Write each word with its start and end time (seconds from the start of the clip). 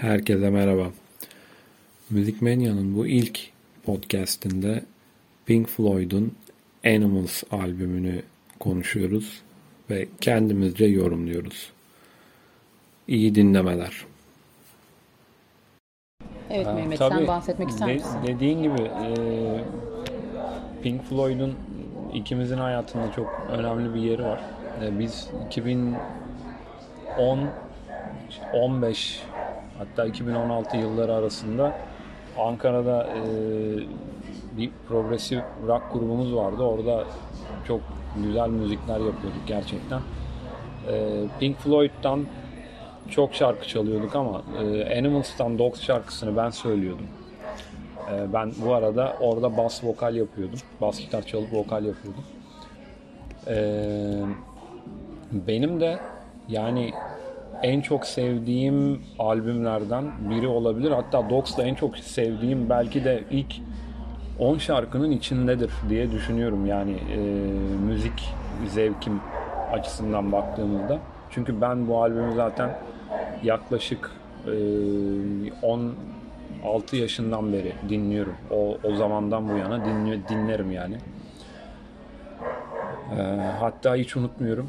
Herkese 0.00 0.50
merhaba. 0.50 0.90
Müzik 2.10 2.42
Manya'nın 2.42 2.96
bu 2.96 3.06
ilk 3.06 3.40
podcastinde 3.84 4.82
Pink 5.46 5.68
Floyd'un 5.68 6.34
Animals 6.86 7.42
albümünü 7.50 8.22
konuşuyoruz 8.60 9.42
ve 9.90 10.08
kendimizce 10.20 10.84
yorumluyoruz. 10.86 11.72
İyi 13.08 13.34
dinlemeler. 13.34 14.04
Evet 16.50 16.66
Mehmet 16.66 16.98
tabii, 16.98 17.14
sen 17.14 17.26
bahsetmek 17.26 17.68
ister 17.68 17.88
de- 17.88 17.94
misin? 17.94 18.18
Dediğin 18.26 18.62
gibi 18.62 18.82
e, 18.82 19.14
Pink 20.82 21.04
Floyd'un 21.04 21.54
ikimizin 22.14 22.58
hayatında 22.58 23.12
çok 23.12 23.46
önemli 23.50 23.94
bir 23.94 24.00
yeri 24.00 24.22
var. 24.22 24.40
E, 24.82 24.98
biz 24.98 25.28
2010 25.46 27.48
15 28.52 29.22
hatta 29.78 30.06
2016 30.06 30.76
yılları 30.76 31.14
arasında 31.14 31.72
Ankara'da 32.38 33.06
e, 33.06 33.20
bir 34.58 34.70
progresif 34.88 35.42
rock 35.66 35.82
grubumuz 35.92 36.34
vardı. 36.34 36.62
Orada 36.62 37.04
çok 37.68 37.80
güzel 38.24 38.48
müzikler 38.48 39.00
yapıyorduk 39.00 39.46
gerçekten. 39.46 40.00
E, 40.88 41.22
Pink 41.40 41.58
Floyd'dan 41.58 42.26
çok 43.10 43.34
şarkı 43.34 43.68
çalıyorduk 43.68 44.16
ama 44.16 44.42
e, 44.62 44.98
Animals'tan 44.98 45.58
Dogs 45.58 45.80
şarkısını 45.80 46.36
ben 46.36 46.50
söylüyordum. 46.50 47.06
E, 48.12 48.32
ben 48.32 48.52
bu 48.64 48.74
arada 48.74 49.16
orada 49.20 49.56
bas 49.56 49.84
vokal 49.84 50.16
yapıyordum. 50.16 50.58
Bas 50.80 51.00
gitar 51.00 51.22
çalıp 51.22 51.52
vokal 51.52 51.84
yapıyordum. 51.84 52.24
E, 53.48 53.56
benim 55.32 55.80
de 55.80 55.98
yani 56.48 56.92
en 57.62 57.80
çok 57.80 58.06
sevdiğim 58.06 59.02
albümlerden 59.18 60.04
biri 60.30 60.46
olabilir. 60.46 60.90
Hatta 60.90 61.30
Dogs'la 61.30 61.62
en 61.62 61.74
çok 61.74 61.98
sevdiğim 61.98 62.70
belki 62.70 63.04
de 63.04 63.24
ilk 63.30 63.54
10 64.38 64.58
şarkının 64.58 65.10
içindedir 65.10 65.70
diye 65.88 66.12
düşünüyorum. 66.12 66.66
Yani 66.66 66.92
e, 66.92 67.18
müzik 67.86 68.34
zevkim 68.66 69.20
açısından 69.72 70.32
baktığımızda. 70.32 70.98
Çünkü 71.30 71.60
ben 71.60 71.88
bu 71.88 72.02
albümü 72.02 72.34
zaten 72.34 72.70
yaklaşık 73.42 74.10
e, 74.46 74.52
16 75.62 76.96
yaşından 76.96 77.52
beri 77.52 77.72
dinliyorum. 77.88 78.34
O, 78.50 78.76
o 78.84 78.96
zamandan 78.96 79.48
bu 79.48 79.56
yana 79.56 79.84
dinliyor, 79.84 80.18
dinlerim 80.28 80.72
yani. 80.72 80.96
E, 83.18 83.22
hatta 83.60 83.96
hiç 83.96 84.16
unutmuyorum. 84.16 84.68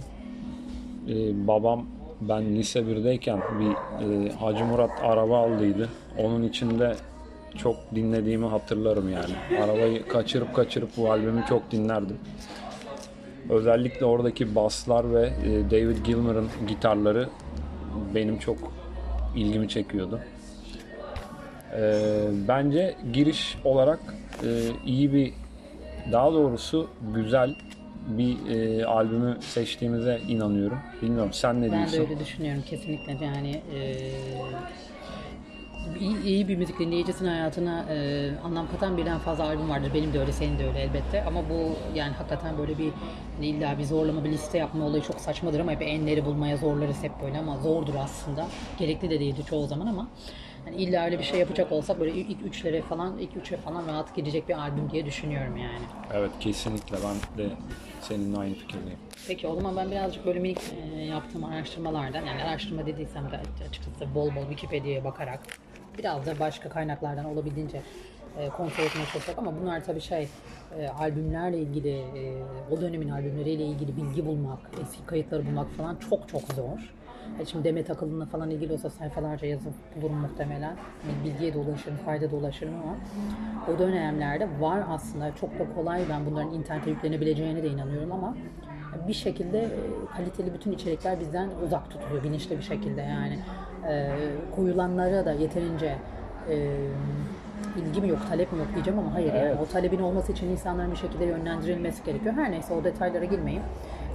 E, 1.07 1.47
babam 1.47 1.85
ben 2.21 2.55
lise 2.55 2.79
1'deyken 2.79 3.39
bir 3.59 3.71
e, 4.05 4.31
Hacı 4.31 4.65
Murat 4.65 4.91
araba 5.03 5.37
aldıydı. 5.37 5.89
Onun 6.17 6.43
içinde 6.43 6.95
çok 7.57 7.75
dinlediğimi 7.95 8.45
hatırlarım 8.45 9.11
yani. 9.11 9.61
Arabayı 9.63 10.07
kaçırıp 10.07 10.55
kaçırıp 10.55 10.89
bu 10.97 11.11
albümü 11.11 11.43
çok 11.49 11.71
dinlerdim. 11.71 12.17
Özellikle 13.49 14.05
oradaki 14.05 14.55
basslar 14.55 15.13
ve 15.13 15.29
e, 15.45 15.71
David 15.71 15.97
Gilmour'ın 16.05 16.49
gitarları 16.67 17.29
benim 18.15 18.39
çok 18.39 18.57
ilgimi 19.35 19.69
çekiyordu. 19.69 20.19
E, 21.77 22.01
bence 22.47 22.95
giriş 23.13 23.57
olarak 23.63 23.99
e, 24.43 24.47
iyi 24.85 25.13
bir, 25.13 25.33
daha 26.11 26.33
doğrusu 26.33 26.87
güzel 27.15 27.55
bir 28.07 28.49
e, 28.49 28.85
albümü 28.85 29.37
seçtiğimize 29.41 30.19
inanıyorum. 30.27 30.79
Bilmiyorum 31.01 31.33
sen 31.33 31.61
ne 31.61 31.65
Ben 31.65 31.71
de 31.71 31.77
diyorsun? 31.91 31.99
öyle 32.11 32.19
düşünüyorum 32.19 32.63
kesinlikle 32.69 33.25
yani 33.25 33.61
e, 33.75 33.97
iyi, 35.99 36.23
iyi 36.23 36.47
bir 36.47 36.55
müzik 36.55 36.79
dinleyicisinin 36.79 37.29
hayatına 37.29 37.85
e, 37.89 38.29
anlam 38.43 38.67
katan 38.71 38.97
birden 38.97 39.19
fazla 39.19 39.43
albüm 39.43 39.69
vardır. 39.69 39.91
Benim 39.93 40.13
de 40.13 40.19
öyle, 40.19 40.31
senin 40.31 40.59
de 40.59 40.67
öyle 40.67 40.79
elbette. 40.79 41.23
Ama 41.23 41.39
bu 41.49 41.75
yani 41.95 42.13
hakikaten 42.13 42.57
böyle 42.57 42.77
bir 42.77 42.89
hani 43.35 43.47
illa 43.47 43.77
bir 43.77 43.83
zorlama 43.83 44.23
bir 44.23 44.29
liste 44.29 44.57
yapma 44.57 44.85
olayı 44.85 45.03
çok 45.03 45.19
saçmadır 45.21 45.59
ama 45.59 45.71
hep 45.71 45.81
enleri 45.81 46.25
bulmaya 46.25 46.57
zorlarız 46.57 47.03
hep 47.03 47.11
böyle 47.23 47.37
ama 47.39 47.57
zordur 47.57 47.95
aslında. 47.95 48.47
Gerekli 48.79 49.09
de 49.09 49.19
değildi 49.19 49.41
çoğu 49.49 49.67
zaman 49.67 49.87
ama 49.87 50.07
yani 50.67 50.83
illa 50.83 51.05
öyle 51.05 51.19
bir 51.19 51.23
şey 51.23 51.39
yapacak 51.39 51.71
olsak 51.71 51.99
böyle 51.99 52.11
ilk 52.11 52.45
üçlere 52.45 52.81
falan, 52.81 53.17
ilk 53.17 53.37
üçe 53.37 53.57
falan 53.57 53.87
rahat 53.87 54.15
girecek 54.15 54.49
bir 54.49 54.53
albüm 54.53 54.89
diye 54.89 55.05
düşünüyorum 55.05 55.57
yani. 55.57 55.85
Evet 56.13 56.31
kesinlikle 56.39 56.97
ben 56.97 57.45
de 57.45 57.49
seninle 58.01 58.37
aynı 58.37 58.53
fikirdeyim. 58.53 58.99
Peki 59.27 59.47
o 59.47 59.55
zaman 59.55 59.75
ben 59.75 59.91
birazcık 59.91 60.25
böyle 60.25 60.39
minik 60.39 60.59
e, 60.95 60.99
yaptığım 61.03 61.43
araştırmalardan 61.43 62.25
yani 62.25 62.43
araştırma 62.43 62.85
dediysem 62.85 63.31
de 63.31 63.39
açıkçası 63.69 64.15
bol 64.15 64.35
bol 64.35 64.41
Wikipedia'ya 64.49 65.03
bakarak 65.03 65.39
biraz 65.97 66.25
da 66.25 66.39
başka 66.39 66.69
kaynaklardan 66.69 67.25
olabildiğince 67.25 67.81
e, 68.39 68.49
kontrol 68.49 68.83
etmeye 68.83 69.05
çalışacak 69.05 69.37
ama 69.37 69.53
bunlar 69.61 69.85
tabii 69.85 70.01
şey 70.01 70.27
e, 70.79 70.87
albümlerle 70.87 71.59
ilgili 71.59 71.89
e, 71.89 72.43
o 72.71 72.81
dönemin 72.81 73.09
albümleriyle 73.09 73.65
ilgili 73.65 73.97
bilgi 73.97 74.25
bulmak, 74.25 74.59
eski 74.81 75.05
kayıtları 75.05 75.45
bulmak 75.45 75.71
falan 75.71 75.97
çok 76.09 76.29
çok 76.29 76.41
zor. 76.41 76.96
E, 77.39 77.45
Şimdi 77.45 77.63
Demet 77.63 77.89
Akıllı'na 77.89 78.25
falan 78.25 78.49
ilgili 78.49 78.73
olsa 78.73 78.89
sayfalarca 78.89 79.47
yazıp 79.47 79.73
bulurum 79.95 80.17
muhtemelen. 80.17 80.75
Bir 81.25 81.29
Bilgiye 81.31 81.53
de 81.53 81.57
ulaşırım, 81.57 81.97
fayda 81.97 82.31
da 82.31 82.35
ulaşırım 82.35 82.73
ama 82.83 82.95
o 83.75 83.79
dönemlerde 83.79 84.47
var 84.59 84.83
aslında 84.89 85.35
çok 85.35 85.59
da 85.59 85.63
kolay 85.75 86.01
ben 86.09 86.25
bunların 86.25 86.53
internete 86.53 86.89
yüklenebileceğine 86.89 87.63
de 87.63 87.67
inanıyorum 87.67 88.11
ama 88.11 88.35
bir 89.07 89.13
şekilde 89.13 89.59
e, 89.61 89.69
kaliteli 90.17 90.53
bütün 90.53 90.71
içerikler 90.71 91.19
bizden 91.19 91.49
uzak 91.65 91.89
tutuluyor 91.91 92.23
bilinçli 92.23 92.57
bir 92.57 92.63
şekilde 92.63 93.01
yani 93.01 93.39
e, 93.89 94.09
koyulanlara 94.55 95.25
da 95.25 95.31
yeterince 95.33 95.95
e, 96.49 96.55
ilgi 97.77 98.01
mi 98.01 98.09
yok, 98.09 98.19
talep 98.29 98.51
mi 98.53 98.59
yok 98.59 98.67
diyeceğim 98.73 98.99
ama 98.99 99.13
hayır 99.13 99.27
yani 99.33 99.37
Evet. 99.39 99.57
o 99.61 99.65
talebin 99.65 99.99
olması 99.99 100.31
için 100.31 100.47
insanların 100.49 100.91
bir 100.91 100.95
şekilde 100.97 101.25
yönlendirilmesi 101.25 102.03
gerekiyor. 102.03 102.33
Her 102.35 102.51
neyse 102.51 102.73
o 102.73 102.83
detaylara 102.83 103.25
girmeyeyim. 103.25 103.63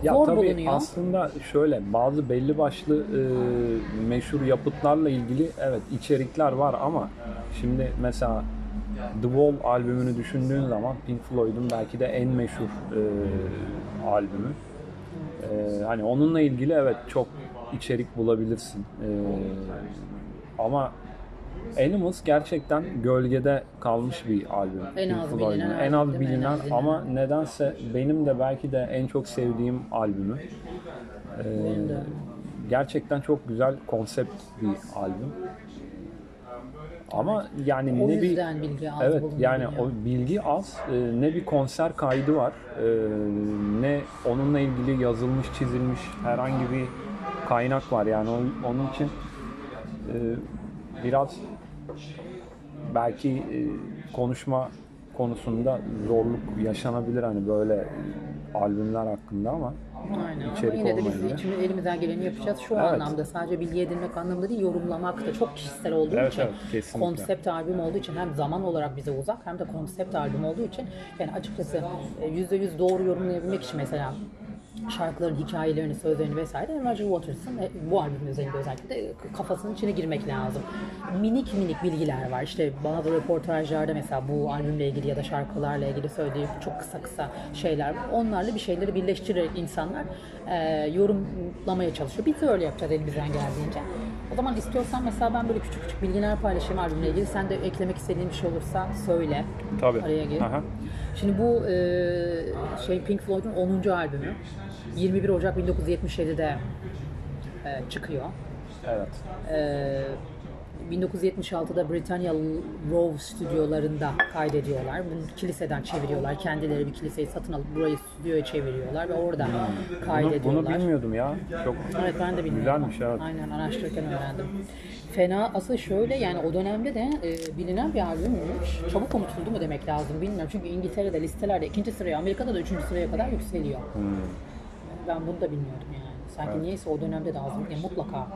Ya 0.03 0.13
Zor 0.15 0.27
tabii 0.27 0.37
bulunuyor. 0.37 0.73
aslında 0.75 1.31
şöyle 1.53 1.81
bazı 1.93 2.29
belli 2.29 2.59
başlı 2.59 2.97
e, 2.97 3.21
meşhur 4.09 4.43
yapıtlarla 4.43 5.11
ilgili 5.11 5.51
evet 5.61 5.83
içerikler 5.93 6.53
var 6.53 6.75
ama 6.83 7.09
şimdi 7.61 7.93
mesela 8.03 8.45
The 9.23 9.29
Wall 9.29 9.55
albümünü 9.65 10.17
düşündüğün 10.17 10.67
zaman 10.67 10.97
Pink 11.07 11.23
Floyd'un 11.23 11.69
belki 11.73 12.01
de 12.01 12.07
en 12.07 12.29
meşhur 12.29 12.65
e, 12.65 13.01
albümü. 14.07 14.49
E, 15.43 15.83
hani 15.85 16.05
onunla 16.05 16.41
ilgili 16.41 16.73
evet 16.73 16.97
çok 17.09 17.27
içerik 17.73 18.17
bulabilirsin. 18.17 18.81
E, 18.81 19.09
ama 20.59 20.93
Animals 21.79 22.25
gerçekten 22.25 22.83
gölgede 23.03 23.63
kalmış 23.81 24.29
bir 24.29 24.47
albüm. 24.51 24.81
En 24.97 25.09
Pink 25.09 25.23
az 25.23 25.31
Floyd'un. 25.31 25.51
bilinen 25.51 25.79
en 25.79 25.93
az 25.93 26.09
mi? 26.09 26.15
En 26.15 26.21
bilinen 26.21 26.43
az 26.43 26.61
bilinen. 26.63 26.77
ama 26.77 27.05
nedense 27.05 27.77
benim 27.95 28.27
de 28.27 28.39
belki 28.39 28.73
de 28.73 28.79
en 28.93 29.07
çok 29.07 29.29
sevdiğim 29.29 29.81
albümü. 29.93 30.37
Ee, 31.39 31.45
gerçekten 32.71 33.21
çok 33.21 33.49
güzel 33.49 33.75
konsept 33.87 34.33
bir 34.63 34.69
albüm. 34.97 35.33
Ama 37.13 37.47
yani 37.65 38.03
O 38.05 38.09
ne 38.09 38.17
bir 38.23 38.23
bilgi 38.63 38.91
az 38.93 39.03
Evet 39.03 39.23
yani 39.39 39.65
o 39.69 39.91
bilgi 40.05 40.43
az. 40.43 40.77
Ee, 40.93 41.21
ne 41.21 41.35
bir 41.35 41.45
konser 41.45 41.97
kaydı 41.97 42.37
var. 42.37 42.53
ee, 42.79 42.83
ne 43.81 44.01
onunla 44.31 44.59
ilgili 44.61 45.03
yazılmış, 45.03 45.47
çizilmiş 45.59 46.01
herhangi 46.25 46.73
bir 46.73 46.85
kaynak 47.49 47.93
var. 47.93 48.07
Yani 48.07 48.31
o- 48.31 48.69
onun 48.69 48.89
için 48.95 49.09
ee, 50.09 50.17
biraz 51.05 51.37
belki 52.95 53.31
e, 53.31 53.59
konuşma 54.13 54.69
konusunda 55.17 55.81
zorluk 56.07 56.41
yaşanabilir 56.65 57.23
hani 57.23 57.49
böyle 57.49 57.89
albümler 58.55 59.07
hakkında 59.07 59.51
ama 59.51 59.75
Aynen 60.27 60.45
ama 60.45 60.53
içerik 60.59 60.79
yine 60.79 60.97
de 60.97 61.05
biz 61.05 61.33
içimiz 61.33 61.59
elimizden 61.59 62.01
geleni 62.01 62.25
yapacağız. 62.25 62.59
Şu 62.59 62.75
Evet. 62.75 62.85
anlamda 62.85 63.25
sadece 63.25 63.61
bilgi 63.61 63.81
edinmek 63.81 64.17
anlamında 64.17 64.49
değil, 64.49 64.61
yorumlamak 64.61 65.27
da 65.27 65.33
çok 65.33 65.57
kişisel 65.57 65.93
olduğu 65.93 66.17
Evet, 66.17 66.33
için, 66.33 66.43
evet, 66.43 66.53
kesinlikle. 66.73 67.01
konsept 67.11 67.47
albüm 67.47 67.81
olduğu 67.81 67.99
için 67.99 68.17
hem 68.17 68.35
zaman 68.35 68.65
olarak 68.65 68.97
bize 68.97 69.11
uzak 69.11 69.47
hem 69.47 69.59
de 69.59 69.65
konsept 69.65 70.15
albüm 70.15 70.45
olduğu 70.45 70.63
için 70.63 70.87
yani 71.19 71.33
açıkçası 71.33 71.83
e, 72.23 72.27
yüzde 72.29 72.57
yüz 72.57 72.79
doğru 72.79 73.03
yorumlayabilmek 73.03 73.63
için 73.63 73.77
mesela 73.77 74.15
şarkıların 74.91 75.37
hikayelerini, 75.37 75.95
sözlerini 75.95 76.37
vesaire 76.37 76.81
Roger 76.81 77.05
Waters'ın 77.05 77.59
e, 77.59 77.71
bu 77.91 78.01
albüm 78.01 78.27
özelinde 78.29 78.57
özellikle 78.57 78.89
de 78.89 79.13
kafasının 79.37 79.75
içine 79.75 79.91
girmek 79.91 80.29
lazım. 80.29 80.63
Minik 81.21 81.55
minik 81.55 81.83
bilgiler 81.83 82.31
var. 82.31 82.43
İşte 82.43 82.73
bazı 82.85 83.13
röportajlarda 83.13 83.95
mesela 83.95 84.23
bu 84.29 84.53
albümle 84.53 84.89
ilgili 84.89 85.09
ya 85.09 85.17
da 85.17 85.23
şarkılarla 85.23 85.87
ilgili 85.87 86.09
söylediği 86.09 86.47
çok 86.65 86.79
kısa 86.81 87.03
kısa 87.03 87.31
şeyler 87.55 87.91
var. 87.91 88.05
Onlarla 88.13 88.55
bir 88.55 88.61
şeyleri 88.61 88.95
birleştirerek 88.95 89.51
insanlar 89.57 90.05
e, 90.49 90.87
yorumlamaya 90.95 91.95
çalışıyor. 91.95 92.27
Biz 92.27 92.41
de 92.41 92.47
öyle 92.49 92.65
yapacağız 92.65 92.93
elimizden 92.93 93.27
geldiğince. 93.27 93.81
O 94.33 94.35
zaman 94.35 94.57
istiyorsan 94.57 95.05
mesela 95.05 95.35
ben 95.35 95.49
böyle 95.49 95.61
küçük 95.61 95.83
küçük 95.83 96.03
bilgiler 96.03 96.41
paylaşayım 96.41 96.79
albümle 96.79 97.09
ilgili. 97.11 97.27
Sen 97.27 97.49
de 97.49 97.55
eklemek 97.55 97.97
istediğin 97.97 98.29
bir 98.29 98.35
şey 98.35 98.51
olursa 98.51 98.89
söyle. 99.07 99.45
Tabii. 99.81 100.03
Araya 100.03 100.25
gir. 100.25 100.41
Aha. 100.41 100.63
Şimdi 101.17 101.39
bu 101.39 101.67
e, 101.67 101.73
şey 102.87 103.03
Pink 103.03 103.21
Floyd'un 103.21 103.53
10. 103.53 103.89
albümü. 103.89 104.35
21 104.97 105.29
Ocak 105.29 105.57
1977'de 105.59 106.57
e, 107.65 107.91
çıkıyor. 107.91 108.25
evet. 108.87 109.09
E, 109.51 110.03
1976'da 110.91 111.91
Britanya 111.93 112.33
Row 112.93 113.19
stüdyolarında 113.19 114.11
kaydediyorlar. 114.33 115.03
Bunu 115.05 115.37
kiliseden 115.37 115.83
çeviriyorlar. 115.83 116.39
Kendileri 116.39 116.87
bir 116.87 116.93
kiliseyi 116.93 117.27
satın 117.27 117.53
alıp 117.53 117.75
burayı 117.75 117.97
stüdyoya 117.99 118.45
çeviriyorlar 118.45 119.09
ve 119.09 119.13
orada 119.13 119.47
Bunu, 119.47 120.01
kaydediyorlar. 120.07 120.65
bunu 120.67 120.79
bilmiyordum 120.79 121.15
ya. 121.15 121.35
Çok 121.65 121.77
Evet 122.03 122.15
ben 122.21 122.37
de 122.37 122.45
bilmiyorum. 122.45 122.85
Güzelmiş, 122.89 122.97
evet. 123.01 123.21
Aynen 123.21 123.51
araştırırken 123.51 124.05
öğrendim. 124.05 124.47
Fena 125.13 125.51
asıl 125.55 125.77
şöyle 125.77 126.15
yani 126.17 126.39
o 126.39 126.53
dönemde 126.55 126.95
de 126.95 127.11
e, 127.23 127.59
bilinen 127.59 127.95
bir 127.95 128.01
albümmüş. 128.01 128.93
Çabuk 128.93 129.15
unutuldu 129.15 129.51
mu 129.51 129.61
demek 129.61 129.89
lazım 129.89 130.21
bilmiyorum. 130.21 130.49
Çünkü 130.53 130.69
İngiltere'de 130.69 131.21
listelerde 131.21 131.67
ikinci 131.67 131.93
sıraya, 131.93 132.19
Amerika'da 132.19 132.55
da 132.55 132.61
üçüncü 132.61 132.83
sıraya 132.83 133.11
kadar 133.11 133.29
yükseliyor. 133.29 133.81
Hmm. 133.93 134.17
Ben 135.09 135.27
bunu 135.27 135.41
da 135.41 135.51
bilmiyordum 135.51 135.89
yani. 135.93 136.03
Sanki 136.29 136.63
niyeyse 136.63 136.91
o 136.91 137.01
dönemde 137.01 137.35
de 137.35 137.41
az 137.41 137.53
yani 137.71 137.83
mutlaka. 137.83 138.27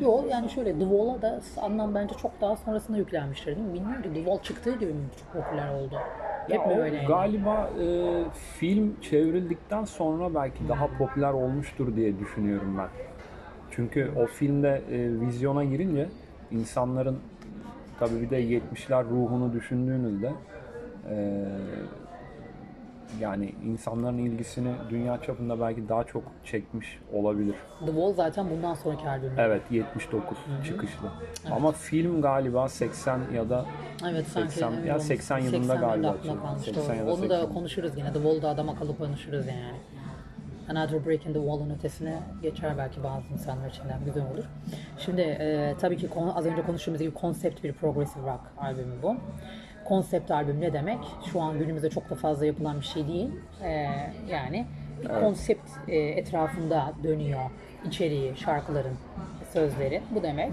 Yok 0.00 0.24
yani 0.30 0.50
şöyle 0.50 0.72
The 0.72 0.78
Wall'a 0.84 1.22
da 1.22 1.40
anlam 1.62 1.94
bence 1.94 2.14
çok 2.14 2.40
daha 2.40 2.56
sonrasında 2.56 2.96
yüklenmiştir 2.98 3.56
değil 3.56 3.66
mi? 3.66 3.74
Bilmiyorum 3.74 4.02
ki 4.02 4.08
The 4.12 4.14
Wall 4.24 4.38
çıktığı 4.42 4.74
gibi 4.78 4.92
mi 4.92 5.04
çok 5.16 5.42
popüler 5.44 5.74
oldu? 5.74 5.96
Hep 6.48 6.54
Ya 6.60 6.66
mi 6.66 6.74
o 6.74 6.78
öyle? 6.82 6.96
yani? 6.96 7.06
Galiba 7.08 7.70
e, 7.80 7.84
film 8.58 8.96
çevrildikten 9.00 9.84
sonra 9.84 10.34
belki 10.34 10.68
daha 10.68 10.86
popüler 10.98 11.32
olmuştur 11.32 11.96
diye 11.96 12.18
düşünüyorum 12.18 12.78
ben. 12.78 12.88
Çünkü 13.70 14.10
o 14.16 14.26
filmde 14.26 14.82
e, 14.90 15.20
vizyona 15.20 15.64
girince 15.64 16.08
insanların 16.50 17.18
tabii 17.98 18.22
bir 18.22 18.30
de 18.30 18.42
70'ler 18.42 19.04
ruhunu 19.04 19.52
düşündüğünüzde 19.52 20.32
e, 21.10 21.44
yani 23.20 23.54
insanların 23.64 24.18
ilgisini 24.18 24.72
dünya 24.90 25.22
çapında 25.22 25.60
belki 25.60 25.88
daha 25.88 26.04
çok 26.04 26.22
çekmiş 26.44 26.98
olabilir. 27.12 27.54
The 27.80 27.86
Wall 27.86 28.12
zaten 28.12 28.50
bundan 28.50 28.74
sonraki 28.74 29.08
albüm. 29.08 29.32
Evet 29.38 29.62
79 29.70 30.38
çıkışlı. 30.66 31.08
Ama 31.50 31.72
film 31.72 32.22
galiba 32.22 32.68
80 32.68 33.20
ya 33.34 33.50
da 33.50 33.66
Evet 34.10 34.26
sanki 34.26 34.52
80 34.52 34.70
ya 34.70 34.78
evet, 34.86 35.02
80 35.02 35.38
yılında 35.38 35.72
80 35.72 35.80
galiba 35.80 36.16
kalmıştı. 36.22 36.74
80 36.74 36.94
ya 36.94 37.06
da 37.06 37.12
Onu 37.12 37.28
da 37.28 37.38
80. 37.40 37.54
konuşuruz 37.54 37.92
yine. 37.96 38.12
The 38.12 38.22
Wall'da 38.22 38.48
adam 38.48 38.68
akıllı 38.68 38.98
konuşuruz 38.98 39.46
yani. 39.46 39.76
Another 40.68 41.06
Break 41.06 41.26
in 41.26 41.32
the 41.32 41.38
Wall'un 41.38 41.70
ötesine 41.70 42.18
geçer 42.42 42.78
belki 42.78 43.04
bazı 43.04 43.32
insanlar 43.32 43.68
içinden 43.70 44.04
güzel 44.04 44.22
olur. 44.34 44.44
Şimdi 44.98 45.20
e, 45.20 45.74
tabii 45.80 45.96
ki 45.96 46.08
az 46.34 46.46
önce 46.46 46.62
konuştuğumuz 46.62 47.00
gibi 47.00 47.14
konsept 47.14 47.64
bir 47.64 47.72
progressive 47.72 48.26
rock 48.32 48.40
albümü 48.58 49.02
bu. 49.02 49.16
Konsept 49.88 50.30
albüm 50.30 50.60
ne 50.60 50.72
demek? 50.72 50.98
Şu 51.32 51.40
an 51.40 51.58
günümüzde 51.58 51.90
çok 51.90 52.10
da 52.10 52.14
fazla 52.14 52.46
yapılan 52.46 52.80
bir 52.80 52.86
şey 52.86 53.06
değil. 53.08 53.30
E, 53.64 53.70
yani 54.28 54.66
bir 55.02 55.08
konsept 55.08 55.70
e, 55.88 55.96
etrafında 55.96 56.92
dönüyor 57.02 57.50
içeriği, 57.86 58.36
şarkıların 58.36 58.96
sözleri. 59.52 60.02
Bu 60.10 60.22
demek. 60.22 60.52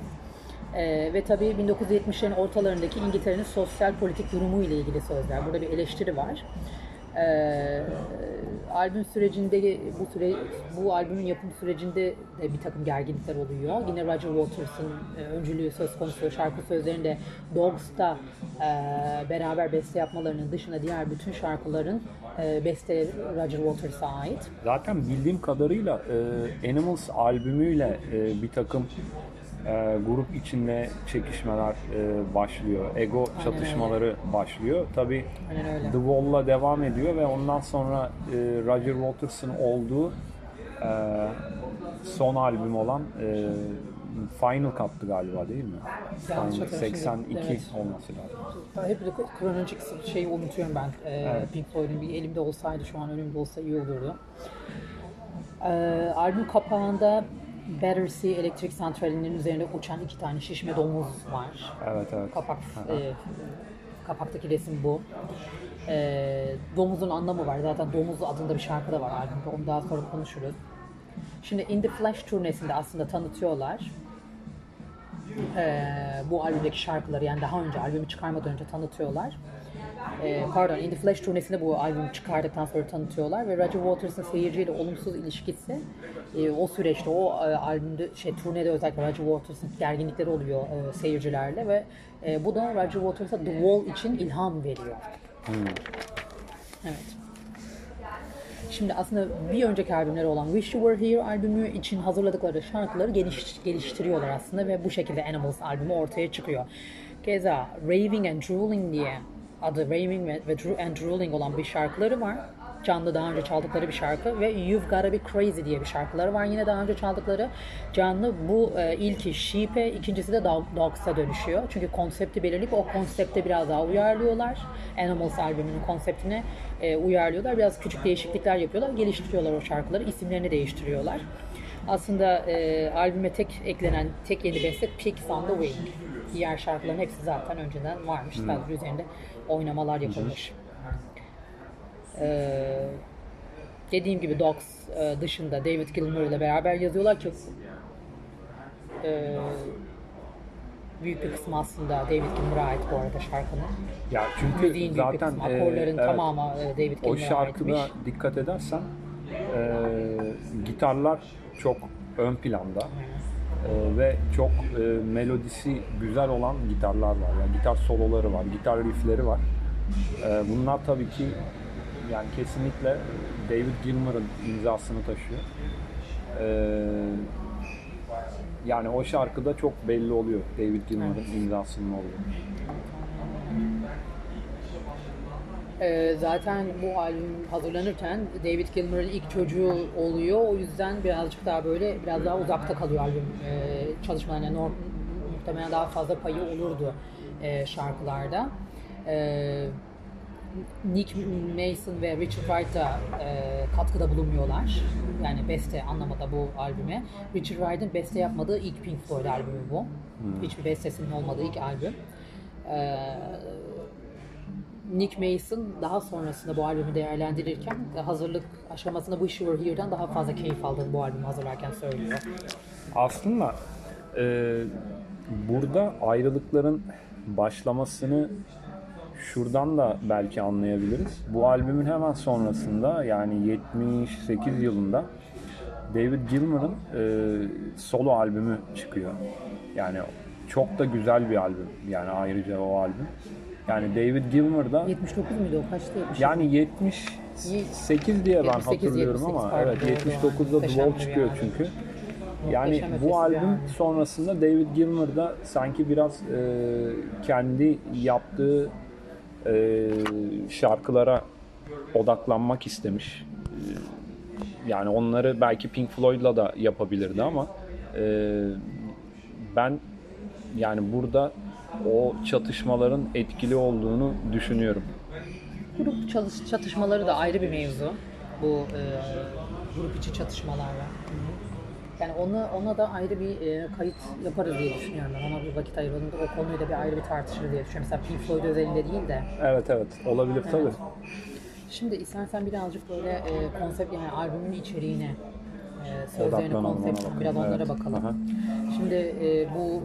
Ee, 0.75 1.13
ve 1.13 1.23
tabii 1.23 1.45
1970'lerin 1.45 2.35
ortalarındaki 2.35 2.99
İngiltere'nin 2.99 3.43
sosyal 3.43 3.93
politik 3.99 4.31
durumu 4.31 4.63
ile 4.63 4.75
ilgili 4.75 5.01
sözler. 5.01 5.45
Burada 5.45 5.61
bir 5.61 5.69
eleştiri 5.69 6.17
var. 6.17 6.45
Ee, 7.17 7.83
albüm 8.73 9.05
sürecinde 9.05 9.77
bu 9.99 10.13
süre 10.13 10.33
bu 10.77 10.95
albümün 10.95 11.25
yapım 11.25 11.49
sürecinde 11.59 12.13
de 12.41 12.53
bir 12.53 12.59
takım 12.63 12.85
gerginlikler 12.85 13.35
oluyor. 13.35 13.87
Yine 13.87 14.03
Roger 14.03 14.43
Waters'ın 14.45 14.91
e, 15.17 15.23
öncülüğü 15.25 15.71
söz 15.71 15.97
konusu 15.97 16.31
şarkı 16.31 16.61
sözlerinde 16.61 17.17
Dogs'ta 17.55 18.17
e, 18.57 18.69
beraber 19.29 19.71
beste 19.71 19.99
yapmalarının 19.99 20.51
dışında 20.51 20.81
diğer 20.81 21.11
bütün 21.11 21.31
şarkıların 21.31 22.01
e, 22.39 22.65
beste 22.65 23.07
Roger 23.35 23.57
Waters'a 23.57 24.07
ait. 24.07 24.51
Zaten 24.63 25.01
bildiğim 25.09 25.41
kadarıyla 25.41 26.01
e, 26.63 26.69
Animals 26.69 27.09
albümüyle 27.09 27.99
e, 28.13 28.41
bir 28.41 28.49
takım 28.49 28.87
e, 29.67 29.97
grup 30.07 30.35
içinde 30.35 30.89
çekişmeler 31.07 31.75
e, 31.95 32.33
başlıyor. 32.35 32.85
Ego 32.95 33.25
çatışmaları 33.43 34.15
başlıyor. 34.33 34.85
Tabii 34.95 35.25
Aynen 35.49 35.65
öyle. 35.75 35.85
The 35.85 35.91
Wall'la 35.97 36.47
devam 36.47 36.83
ediyor 36.83 37.15
ve 37.15 37.25
ondan 37.25 37.59
sonra 37.59 38.09
e, 38.31 38.35
Roger 38.65 38.93
Waters'ın 38.93 39.51
olduğu 39.61 40.11
e, 40.81 40.89
son 42.03 42.35
albüm 42.35 42.75
olan 42.75 43.01
e, 43.21 43.47
Final 44.39 44.71
Cut'tı 44.77 45.07
galiba 45.07 45.47
değil 45.47 45.63
mi? 45.63 45.69
Final- 46.27 46.35
hatırlamıyorum. 46.35 46.77
82 46.77 47.37
Evet. 47.47 47.61
olması 47.79 48.13
lazım. 48.13 48.39
Ben 48.77 48.89
hep 48.89 49.05
de 49.05 49.09
kronolojik 49.39 49.79
şeyi 50.05 50.27
unutuyorum 50.27 50.75
ben. 50.75 50.89
Ee, 51.05 51.11
Evet. 51.37 51.53
Pink 51.53 51.73
Floyd'un 51.73 52.01
bir 52.01 52.09
elimde 52.09 52.39
olsaydı 52.39 52.85
şu 52.85 52.99
an 52.99 53.09
önümde 53.09 53.37
olsa 53.37 53.61
iyi 53.61 53.75
olurdu. 53.75 54.15
Ee, 55.63 56.13
albüm 56.15 56.47
kapağında 56.47 57.23
Battersea 57.67 58.31
elektrik 58.31 58.73
santralinin 58.73 59.33
üzerinde 59.33 59.67
uçan 59.73 60.01
iki 60.01 60.19
tane 60.19 60.39
şişme 60.39 60.75
domuz 60.75 61.07
var. 61.31 61.73
Evet 61.87 62.09
evet. 62.13 62.33
Kapak, 62.33 62.57
e, 62.89 63.11
kapaktaki 64.07 64.49
resim 64.49 64.83
bu. 64.83 65.01
E, 65.87 66.55
domuzun 66.77 67.09
anlamı 67.09 67.47
var. 67.47 67.59
Zaten 67.59 67.93
Domuz 67.93 68.23
adında 68.23 68.55
bir 68.55 68.59
şarkı 68.59 68.91
da 68.91 69.01
var 69.01 69.11
albümde. 69.11 69.55
Onu 69.55 69.67
daha 69.67 69.81
sonra 69.81 70.01
konuşuruz. 70.11 70.55
Şimdi 71.43 71.61
In 71.61 71.81
The 71.81 71.87
Flash 71.87 72.23
turnesinde 72.23 72.73
aslında 72.73 73.07
tanıtıyorlar. 73.07 73.91
E, 75.57 75.85
bu 76.29 76.43
albümdeki 76.43 76.79
şarkıları 76.79 77.25
yani 77.25 77.41
daha 77.41 77.61
önce 77.61 77.79
albümü 77.79 78.07
çıkarmadan 78.07 78.53
önce 78.53 78.65
tanıtıyorlar. 78.65 79.37
E, 80.23 80.43
pardon 80.53 80.77
In 80.77 80.89
The 80.89 80.95
Flash 80.95 81.19
turnesinde 81.19 81.61
bu 81.61 81.77
albümü 81.77 82.13
çıkardıktan 82.13 82.65
sonra 82.65 82.87
tanıtıyorlar 82.87 83.47
ve 83.47 83.57
Roger 83.57 83.71
Waters'ın 83.71 84.23
seyirciyle 84.23 84.71
olumsuz 84.71 85.15
ilişkisi 85.15 85.79
e, 86.37 86.51
o 86.51 86.67
süreçte 86.67 87.09
o 87.09 87.47
e, 87.47 87.55
albümde 87.55 88.09
şey 88.15 88.35
turnede 88.35 88.71
özellikle 88.71 89.01
Roger 89.01 89.15
Waters'ın 89.15 89.69
gerginlikleri 89.79 90.29
oluyor 90.29 90.61
e, 90.61 90.93
seyircilerle 90.93 91.67
ve 91.67 91.83
e, 92.25 92.45
bu 92.45 92.55
da 92.55 92.73
Roger 92.73 92.91
Waters'a 92.91 93.37
The 93.37 93.51
Wall 93.51 93.85
için 93.85 94.17
ilham 94.17 94.63
veriyor. 94.63 94.95
Evet. 96.85 97.15
Şimdi 98.71 98.93
aslında 98.93 99.27
bir 99.51 99.63
önceki 99.63 99.95
albümleri 99.95 100.25
olan 100.25 100.45
Wish 100.45 100.73
You 100.73 100.95
Were 100.95 101.09
Here 101.09 101.23
albümü 101.23 101.69
için 101.69 101.97
hazırladıkları 101.97 102.61
şarkıları 102.61 103.11
geliş, 103.11 103.63
geliştiriyorlar 103.63 104.29
aslında 104.29 104.67
ve 104.67 104.83
bu 104.83 104.89
şekilde 104.89 105.25
Animals 105.25 105.61
albümü 105.61 105.93
ortaya 105.93 106.31
çıkıyor. 106.31 106.65
Keza 107.23 107.67
Raving 107.87 108.27
and 108.27 108.41
Drooling 108.41 108.93
diye 108.93 109.13
adı 109.63 109.85
Raving 109.89 110.27
ve, 110.27 110.83
and 110.83 110.97
Drooling 110.97 111.33
olan 111.33 111.57
bir 111.57 111.63
şarkıları 111.63 112.21
var. 112.21 112.35
Canlı 112.83 113.13
daha 113.13 113.31
önce 113.31 113.41
çaldıkları 113.41 113.87
bir 113.87 113.93
şarkı 113.93 114.39
ve 114.39 114.49
You've 114.49 114.85
Gotta 114.89 115.11
Be 115.11 115.19
Crazy 115.33 115.65
diye 115.65 115.81
bir 115.81 115.85
şarkıları 115.85 116.33
var 116.33 116.45
yine 116.45 116.65
daha 116.65 116.81
önce 116.81 116.95
çaldıkları. 116.95 117.49
Canlı 117.93 118.33
bu 118.49 118.71
e, 118.77 118.95
ilki 118.95 119.33
Sheep'e, 119.33 119.91
ikincisi 119.91 120.31
de 120.31 120.43
Dog, 120.43 120.63
Dogs'a 120.75 121.15
dönüşüyor. 121.15 121.63
Çünkü 121.69 121.91
konsepti 121.91 122.43
belirleyip 122.43 122.73
o 122.73 122.87
konsepte 122.93 123.45
biraz 123.45 123.69
daha 123.69 123.83
uyarlıyorlar. 123.83 124.57
Animals 124.97 125.39
albümünün 125.39 125.81
konseptine 125.87 126.43
e, 126.81 126.95
uyarlıyorlar. 126.95 127.57
Biraz 127.57 127.79
küçük 127.79 128.03
değişiklikler 128.03 128.55
yapıyorlar. 128.55 128.93
Geliştiriyorlar 128.93 129.53
o 129.53 129.61
şarkıları. 129.61 130.03
isimlerini 130.03 130.51
değiştiriyorlar. 130.51 131.19
Aslında 131.87 132.37
e, 132.37 132.89
albüme 132.89 133.33
tek 133.33 133.61
eklenen 133.65 134.07
tek 134.25 134.45
yeni 134.45 134.63
beste 134.63 134.89
Pigs 134.97 135.29
on 135.29 135.47
the 135.47 135.63
Wing. 135.63 135.87
Diğer 136.33 136.57
şarkıların 136.57 136.99
hepsi 136.99 137.23
zaten 137.23 137.57
önceden 137.57 138.07
varmış. 138.07 138.35
Sadece 138.35 138.73
üzerinde 138.73 139.05
oynamalar 139.49 140.01
yapılmış. 140.01 140.53
Ee, 142.19 142.87
dediğim 143.91 144.21
gibi 144.21 144.39
Dogs 144.39 144.89
e, 144.89 145.15
dışında 145.21 145.59
David 145.59 145.89
Gilmour 145.89 146.21
ile 146.21 146.39
beraber 146.39 146.73
yazıyorlar 146.73 147.19
ki 147.19 147.31
e, 149.03 149.37
büyük 151.03 151.23
bir 151.23 151.31
kısmı 151.31 151.59
aslında 151.59 151.93
David 152.05 152.23
Gilmour'a 152.35 152.63
ait 152.63 152.81
bu 152.91 152.95
arada 152.95 153.19
şarkının. 153.19 153.63
Ya 154.11 154.23
çünkü 154.39 154.67
Müziğin 154.67 154.95
büyük 154.95 155.13
bir 155.13 155.19
zaten 155.19 155.49
e, 155.49 155.53
evet, 155.53 155.97
tamamı 155.97 156.53
e, 156.59 156.73
David 156.73 156.97
o 156.97 157.01
Gilmour'a 157.01 157.17
şarkıda 157.17 157.81
aitmiş. 157.81 158.05
dikkat 158.05 158.37
edersen 158.37 158.81
e, 159.55 159.75
gitarlar 160.65 161.19
çok 161.59 161.77
ön 162.17 162.35
planda 162.35 162.79
E, 163.63 163.97
ve 163.97 164.15
çok 164.35 164.51
e, 164.51 164.81
melodisi 165.13 165.81
güzel 166.01 166.29
olan 166.29 166.55
gitarlar 166.69 167.09
var. 167.09 167.31
Yani 167.41 167.57
gitar 167.57 167.75
soloları 167.75 168.33
var, 168.33 168.43
gitar 168.51 168.83
riffleri 168.83 169.27
var. 169.27 169.39
E, 170.27 170.43
bunlar 170.49 170.79
tabii 170.85 171.09
ki 171.09 171.25
yani 172.11 172.27
kesinlikle 172.35 172.97
David 173.49 173.83
Gilmour'un 173.83 174.23
imzasını 174.47 174.99
taşıyor. 174.99 175.39
E, 176.39 176.47
yani 178.65 178.89
o 178.89 179.03
şarkıda 179.03 179.57
çok 179.57 179.87
belli 179.87 180.11
oluyor 180.11 180.39
David 180.57 180.81
Gilmour'un 180.89 181.25
imzasının 181.35 181.93
olduğu. 181.93 182.23
Ee, 185.83 186.15
zaten 186.19 186.65
bu 186.81 186.99
albüm 186.99 187.47
hazırlanırken 187.51 188.19
David 188.43 188.67
Gilmour'un 188.75 189.07
ilk 189.07 189.29
çocuğu 189.29 189.87
oluyor. 189.97 190.47
O 190.47 190.55
yüzden 190.55 191.03
birazcık 191.03 191.45
daha 191.45 191.65
böyle 191.65 192.03
biraz 192.03 192.25
daha 192.25 192.37
uzakta 192.37 192.73
kalıyor 192.73 193.01
albüm 193.01 193.25
e, 193.45 193.81
çalışmalarına. 194.03 194.51
Norm, 194.51 194.71
muhtemelen 195.31 195.71
daha 195.71 195.87
fazla 195.87 196.19
payı 196.19 196.35
olurdu 196.35 196.93
e, 197.41 197.65
şarkılarda. 197.65 198.49
E, 199.07 199.65
Nick 200.85 201.15
Mason 201.55 202.01
ve 202.01 202.17
Richard 202.17 202.45
Wright 202.45 202.75
da 202.75 202.99
e, 203.23 203.65
katkıda 203.75 204.09
bulunmuyorlar. 204.09 204.83
Yani 205.23 205.49
beste 205.49 205.83
anlamada 205.83 206.31
bu 206.31 206.61
albüme. 206.61 207.03
Richard 207.35 207.57
Wright'ın 207.57 207.93
beste 207.93 208.19
yapmadığı 208.19 208.57
ilk 208.57 208.83
Pink 208.83 208.99
Floyd 209.01 209.25
albümü 209.25 209.61
bu. 209.71 209.85
Hiçbir 210.41 210.65
bestesinin 210.65 211.11
olmadığı 211.11 211.43
ilk 211.43 211.57
albüm. 211.57 211.93
E, 212.69 212.99
Nick 214.93 215.33
Mason 215.33 215.67
daha 215.81 216.01
sonrasında 216.01 216.57
bu 216.57 216.65
albümü 216.65 216.95
değerlendirirken 216.95 217.77
hazırlık 218.05 218.43
aşamasında 218.69 219.19
bu 219.19 219.23
You 219.23 219.29
Were 219.29 219.65
Here'dan 219.65 219.91
daha 219.91 220.07
fazla 220.07 220.35
keyif 220.35 220.65
aldığını 220.65 220.93
bu 220.93 221.03
albümü 221.03 221.25
hazırlarken 221.25 221.71
söylüyor. 221.71 222.19
Aslında 222.95 223.55
e, 224.17 224.55
burada 225.49 225.93
ayrılıkların 226.01 226.83
başlamasını 227.27 228.29
şuradan 229.17 229.77
da 229.77 229.97
belki 230.09 230.41
anlayabiliriz. 230.41 231.25
Bu 231.33 231.47
albümün 231.47 231.85
hemen 231.85 232.13
sonrasında 232.13 233.03
yani 233.03 233.47
78 233.47 234.63
yılında 234.63 235.05
David 235.93 236.29
Gilmour'ın 236.29 236.75
e, 236.95 237.01
solo 237.77 238.11
albümü 238.11 238.57
çıkıyor. 238.75 239.11
Yani 239.75 239.99
çok 240.47 240.79
da 240.79 240.85
güzel 240.85 241.29
bir 241.29 241.35
albüm. 241.35 241.69
Yani 241.89 242.09
ayrıca 242.09 242.59
o 242.59 242.77
albüm. 242.77 243.07
Yani 243.67 243.95
David 243.95 244.31
Gilmour 244.31 244.71
da 244.71 244.85
79 244.87 245.31
muydu 245.39 245.63
o? 245.67 245.69
Kaçtı? 245.69 245.99
70 245.99 246.19
yani 246.19 246.55
78 246.55 248.25
diye 248.25 248.37
ben 248.37 248.43
78, 248.43 248.65
hatırlıyorum 248.65 249.21
78 249.21 249.25
ama 249.25 249.51
evet 249.61 249.81
doğru, 249.81 250.31
79'da 250.31 250.61
The 250.61 250.67
Wall 250.67 250.99
çıkıyor 250.99 251.27
yani. 251.27 251.37
çünkü. 251.41 251.69
Yani 252.51 252.83
bu 253.01 253.19
albüm 253.19 253.39
albüm. 253.39 253.59
sonrasında 253.77 254.41
David 254.41 254.67
Gilmour 254.75 255.15
da 255.15 255.33
sanki 255.43 255.89
biraz 255.89 256.21
e, 256.21 256.89
kendi 257.27 257.77
yaptığı 257.93 258.69
e, 259.45 259.89
şarkılara 260.49 261.21
odaklanmak 261.93 262.65
istemiş. 262.67 263.25
E, 263.51 264.69
Yani 264.69 264.89
onları 264.89 265.41
belki 265.41 265.67
Pink 265.67 265.89
Floyd'la 265.91 266.35
da 266.35 266.53
yapabilirdi 266.57 267.23
ama 267.23 267.47
e, 267.97 268.03
ben 269.55 269.79
yani 270.57 270.93
burada 270.93 271.31
o 271.93 272.13
çatışmaların 272.25 273.01
etkili 273.15 273.55
olduğunu 273.55 274.13
düşünüyorum. 274.31 274.83
Grup 275.77 276.09
çalış, 276.09 276.33
çatışmaları 276.49 277.07
da 277.07 277.15
ayrı 277.15 277.41
bir 277.41 277.49
mevzu. 277.49 277.93
Bu 278.41 278.47
e, 278.47 278.81
grup 279.75 279.95
içi 279.97 280.13
çatışmalarla. 280.13 280.85
Yani 281.99 282.13
ona, 282.13 282.49
ona 282.55 282.77
da 282.77 282.89
ayrı 282.89 283.19
bir 283.19 283.41
e, 283.47 283.67
kayıt 283.77 283.95
yaparız 284.25 284.57
diye 284.59 284.73
düşünüyorum 284.75 285.11
ben. 285.15 285.31
Ona 285.31 285.43
bir 285.43 285.55
vakit 285.55 285.77
ayıralım 285.77 286.11
da 286.11 286.15
o 286.17 286.35
konuyu 286.35 286.59
da 286.59 286.67
bir 286.69 286.81
ayrı 286.81 286.95
bir 286.95 287.01
tartışırız 287.01 287.51
diye 287.51 287.63
düşünüyorum. 287.65 287.87
Mesela 287.91 288.01
Pink 288.07 288.19
Floyd 288.27 288.43
özelinde 288.43 288.91
değil 288.91 289.07
de. 289.07 289.23
Evet 289.41 289.69
evet 289.69 289.87
olabilir 290.05 290.43
tabii. 290.51 290.71
Şimdi 291.69 291.95
istersen 291.95 292.45
birazcık 292.45 292.89
böyle 292.89 293.09
e, 293.11 293.59
konsept 293.59 293.93
yani 293.93 294.09
albümün 294.11 294.51
içeriğine 294.51 295.11
e, 295.85 296.07
sözlerine, 296.17 296.53
bakalım. 296.53 296.95
biraz 297.19 297.35
onlara 297.35 297.55
Evet. 297.55 297.69
bakalım. 297.69 297.95
Aha. 297.95 298.13
Şimdi 298.77 298.95
e, 298.95 299.47
bu 299.55 299.81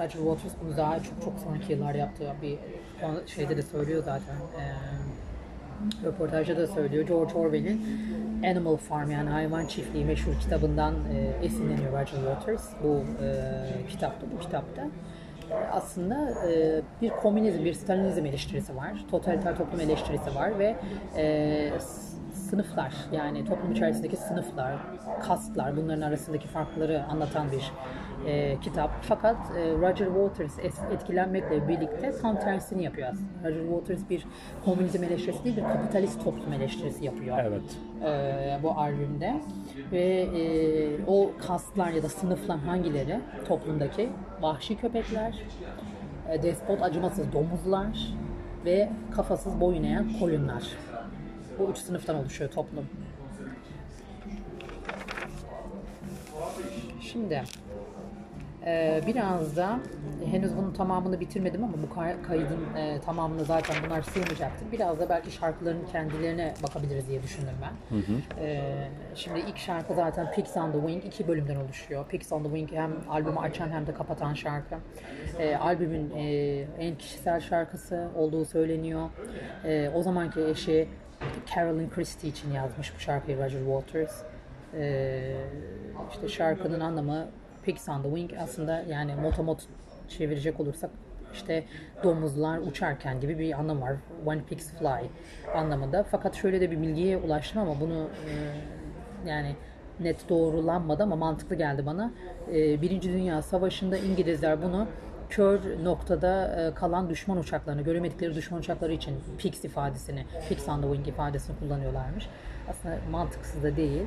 Roger 0.00 0.18
Waters 0.18 0.52
bunu 0.64 0.76
daha 0.76 1.02
çok 1.02 1.22
çok 1.24 1.38
sonraki 1.44 1.72
yıllar 1.72 1.94
yaptığı 1.94 2.32
bir 2.42 2.58
şeyde 3.26 3.56
de 3.56 3.62
söylüyor 3.62 4.02
zaten. 4.04 4.34
E, 4.34 4.62
röportajda 6.04 6.56
da 6.56 6.66
söylüyor. 6.66 7.06
George 7.06 7.34
Orwell'in 7.34 7.82
Animal 8.44 8.76
Farm 8.76 9.10
yani 9.10 9.30
hayvan 9.30 9.66
çiftliği 9.66 10.04
meşhur 10.04 10.32
kitabından 10.40 10.94
e, 10.94 11.46
esinleniyor 11.46 11.92
Roger 11.92 12.04
Waters 12.04 12.68
bu 12.82 13.04
e, 13.24 13.88
kitapta. 13.88 14.26
Bu 14.36 14.40
kitapta 14.40 14.86
aslında 15.72 16.30
e, 16.48 16.82
bir 17.02 17.10
komünizm, 17.10 17.64
bir 17.64 17.74
Stalinizm 17.74 18.26
eleştirisi 18.26 18.76
var. 18.76 19.04
Totaliter 19.10 19.56
toplum 19.56 19.80
eleştirisi 19.80 20.34
var 20.34 20.58
ve 20.58 20.76
e, 21.16 21.72
sınıflar 22.34 22.94
yani 23.12 23.44
toplum 23.44 23.72
içerisindeki 23.72 24.16
sınıflar, 24.16 24.76
kastlar 25.22 25.76
bunların 25.76 26.02
arasındaki 26.02 26.48
farkları 26.48 27.04
anlatan 27.04 27.52
bir 27.52 27.72
e, 28.26 28.60
kitap. 28.60 28.90
Fakat 29.02 29.36
e, 29.56 29.72
Roger 29.72 30.06
Waters 30.06 30.58
etkilenmekle 30.92 31.68
birlikte 31.68 32.12
tam 32.22 32.40
tersini 32.40 32.82
yapıyor 32.82 33.08
aslında. 33.08 33.50
Roger 33.50 33.62
Waters 33.62 34.10
bir 34.10 34.26
komünizm 34.64 35.04
eleştirisi 35.04 35.44
değil 35.44 35.56
bir 35.56 35.62
kapitalist 35.62 36.24
toplum 36.24 36.52
eleştirisi 36.52 37.04
yapıyor 37.04 37.38
Evet. 37.40 37.62
e, 38.02 38.62
bu 38.62 38.70
albümde 38.70 39.40
ve 39.92 40.04
e, 40.20 41.04
o 41.06 41.30
kastlar 41.46 41.90
ya 41.90 42.02
da 42.02 42.08
sınıflar 42.08 42.58
hangileri 42.58 43.20
toplumdaki 43.48 44.08
vahşi 44.40 44.76
köpekler, 44.76 45.42
e, 46.30 46.42
despot 46.42 46.82
acımasız 46.82 47.32
domuzlar 47.32 48.14
ve 48.64 48.90
kafasız 49.10 49.60
boyun 49.60 49.82
eğen 49.84 50.18
koyunlar. 50.20 50.62
Bu 51.58 51.70
üç 51.70 51.78
sınıftan 51.78 52.16
oluşuyor 52.16 52.50
toplum. 52.50 52.86
Şimdi 57.00 57.42
ee, 58.66 59.00
biraz 59.06 59.56
da 59.56 59.78
henüz 60.30 60.56
bunun 60.56 60.72
tamamını 60.72 61.20
bitirmedim 61.20 61.64
ama 61.64 61.72
bu 61.82 61.94
kay- 61.94 62.22
kaydın 62.22 62.74
e, 62.76 63.00
tamamını 63.00 63.44
zaten 63.44 63.76
bunlar 63.86 64.02
sığmayacaktır. 64.02 64.72
Biraz 64.72 65.00
da 65.00 65.08
belki 65.08 65.30
şarkıların 65.30 65.86
kendilerine 65.92 66.54
bakabiliriz 66.62 67.08
diye 67.08 67.22
düşündüm 67.22 67.54
ben. 67.62 67.96
Ee, 68.40 68.88
şimdi 69.14 69.40
ilk 69.40 69.58
şarkı 69.58 69.94
zaten 69.94 70.30
Pigs 70.32 70.56
on 70.56 70.72
the 70.72 70.78
Wing 70.78 71.04
iki 71.04 71.28
bölümden 71.28 71.56
oluşuyor. 71.56 72.06
Pigs 72.08 72.32
on 72.32 72.42
the 72.42 72.48
Wing 72.48 72.72
hem 72.72 72.90
albümü 73.10 73.38
açan 73.38 73.68
hem 73.70 73.86
de 73.86 73.94
kapatan 73.94 74.34
şarkı. 74.34 74.74
Ee, 75.38 75.56
albümün 75.56 76.10
e, 76.16 76.22
en 76.78 76.94
kişisel 76.98 77.40
şarkısı 77.40 78.08
olduğu 78.16 78.44
söyleniyor. 78.44 79.08
Ee, 79.64 79.90
o 79.94 80.02
zamanki 80.02 80.40
eşi 80.44 80.88
Carolyn 81.54 81.90
Christie 81.90 82.30
için 82.30 82.52
yazmış 82.52 82.92
bu 82.96 83.00
şarkıyı 83.00 83.36
Roger 83.38 83.58
Waters. 83.58 84.22
Ee, 84.74 85.36
işte 86.12 86.28
şarkının 86.28 86.80
anlamı 86.80 87.26
The 87.64 88.02
Wing 88.02 88.30
aslında 88.38 88.82
yani 88.88 89.14
motomot 89.14 89.62
çevirecek 90.08 90.60
olursak 90.60 90.90
işte 91.32 91.64
domuzlar 92.04 92.58
uçarken 92.58 93.20
gibi 93.20 93.38
bir 93.38 93.58
anlam 93.58 93.82
var. 93.82 93.94
When 94.24 94.42
pigs 94.42 94.72
fly 94.72 95.08
anlamında. 95.54 96.02
Fakat 96.02 96.34
şöyle 96.34 96.60
de 96.60 96.70
bir 96.70 96.82
bilgiye 96.82 97.16
ulaştım 97.16 97.62
ama 97.62 97.80
bunu 97.80 98.08
e, 98.26 98.32
yani 99.30 99.56
net 100.00 100.28
doğrulanmadı 100.28 101.02
ama 101.02 101.16
mantıklı 101.16 101.56
geldi 101.56 101.86
bana. 101.86 102.12
E, 102.52 102.82
Birinci 102.82 103.12
Dünya 103.12 103.42
Savaşı'nda 103.42 103.96
İngilizler 103.96 104.62
bunu 104.62 104.86
kör 105.30 105.60
noktada 105.84 106.60
e, 106.60 106.74
kalan 106.74 107.10
düşman 107.10 107.38
uçaklarını, 107.38 107.82
göremedikleri 107.82 108.34
düşman 108.34 108.60
uçakları 108.60 108.92
için 108.92 109.14
pigs 109.38 109.64
ifadesini, 109.64 110.24
pigs 110.48 110.68
on 110.68 110.82
the 110.82 110.88
wing 110.88 111.08
ifadesini 111.08 111.58
kullanıyorlarmış. 111.58 112.28
Aslında 112.68 112.96
mantıksız 113.10 113.62
da 113.62 113.76
değil. 113.76 114.02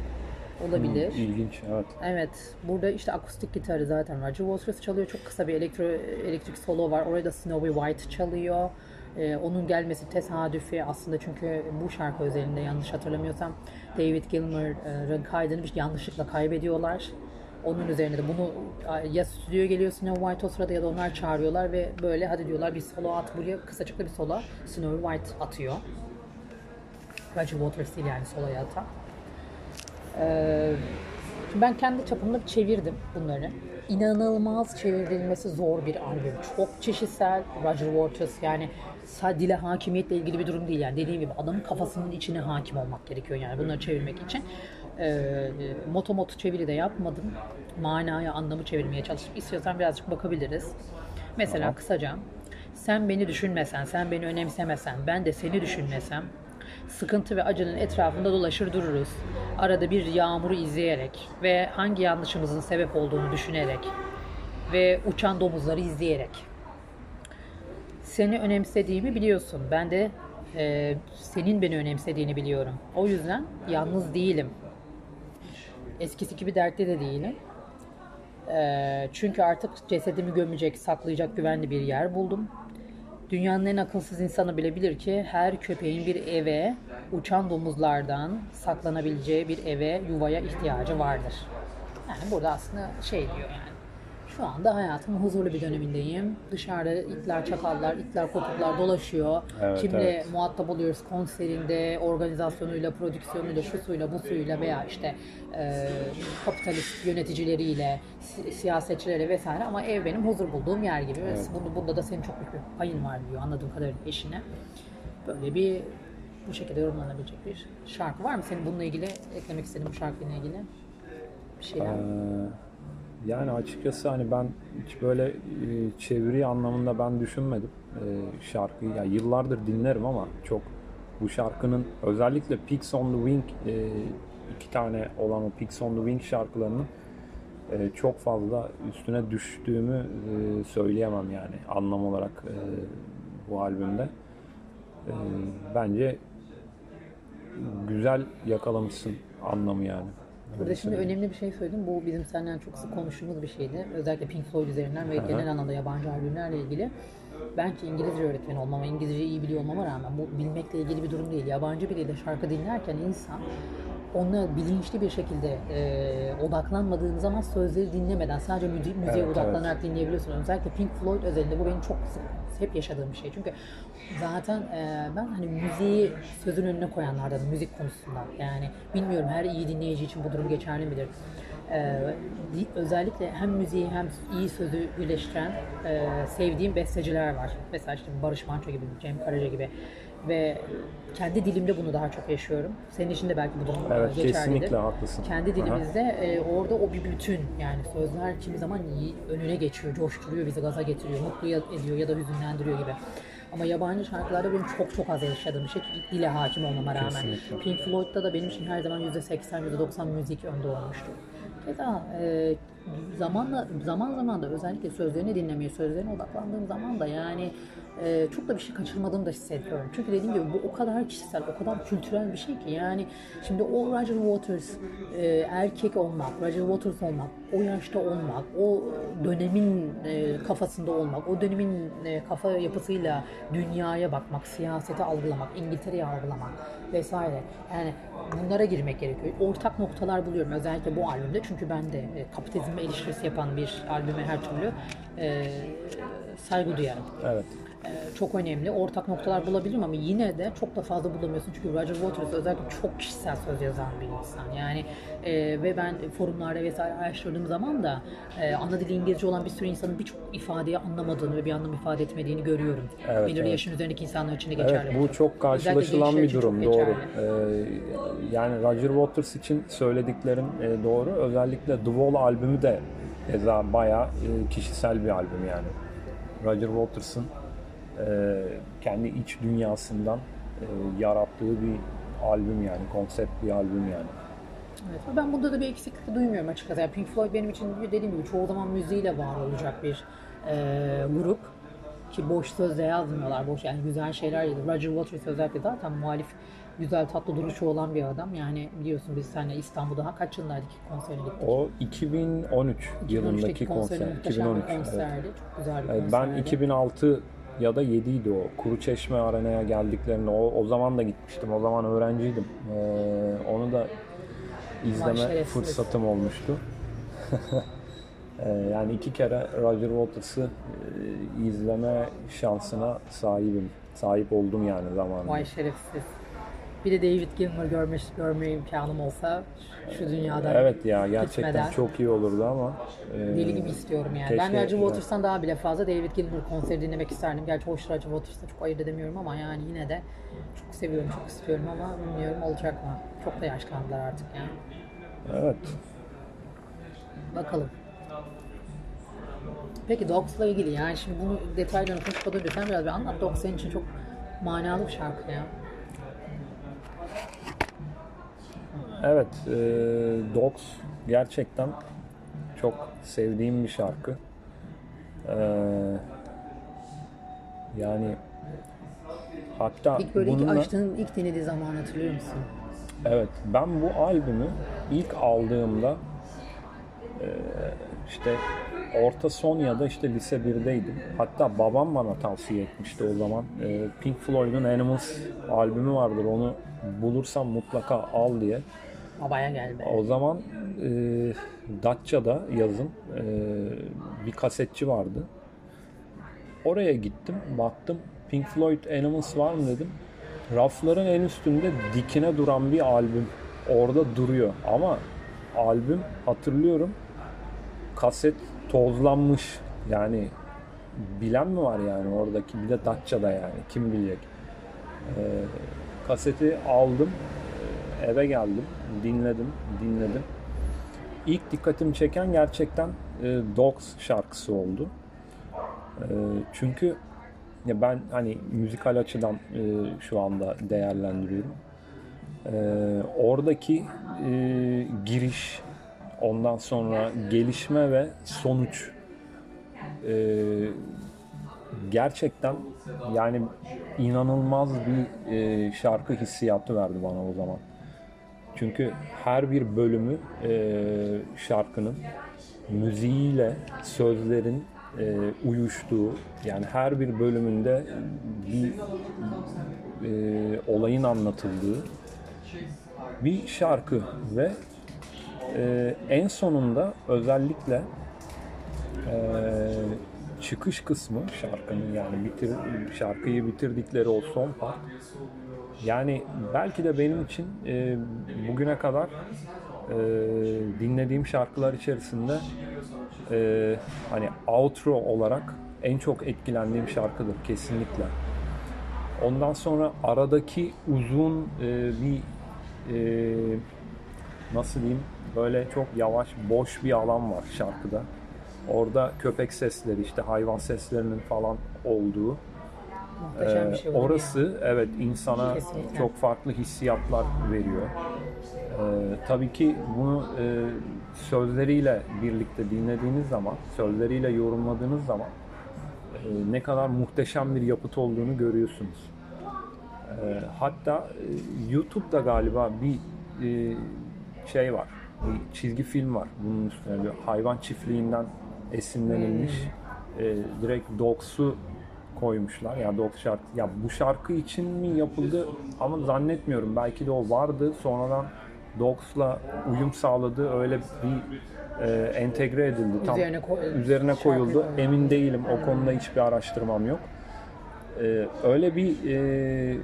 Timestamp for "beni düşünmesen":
53.09-53.85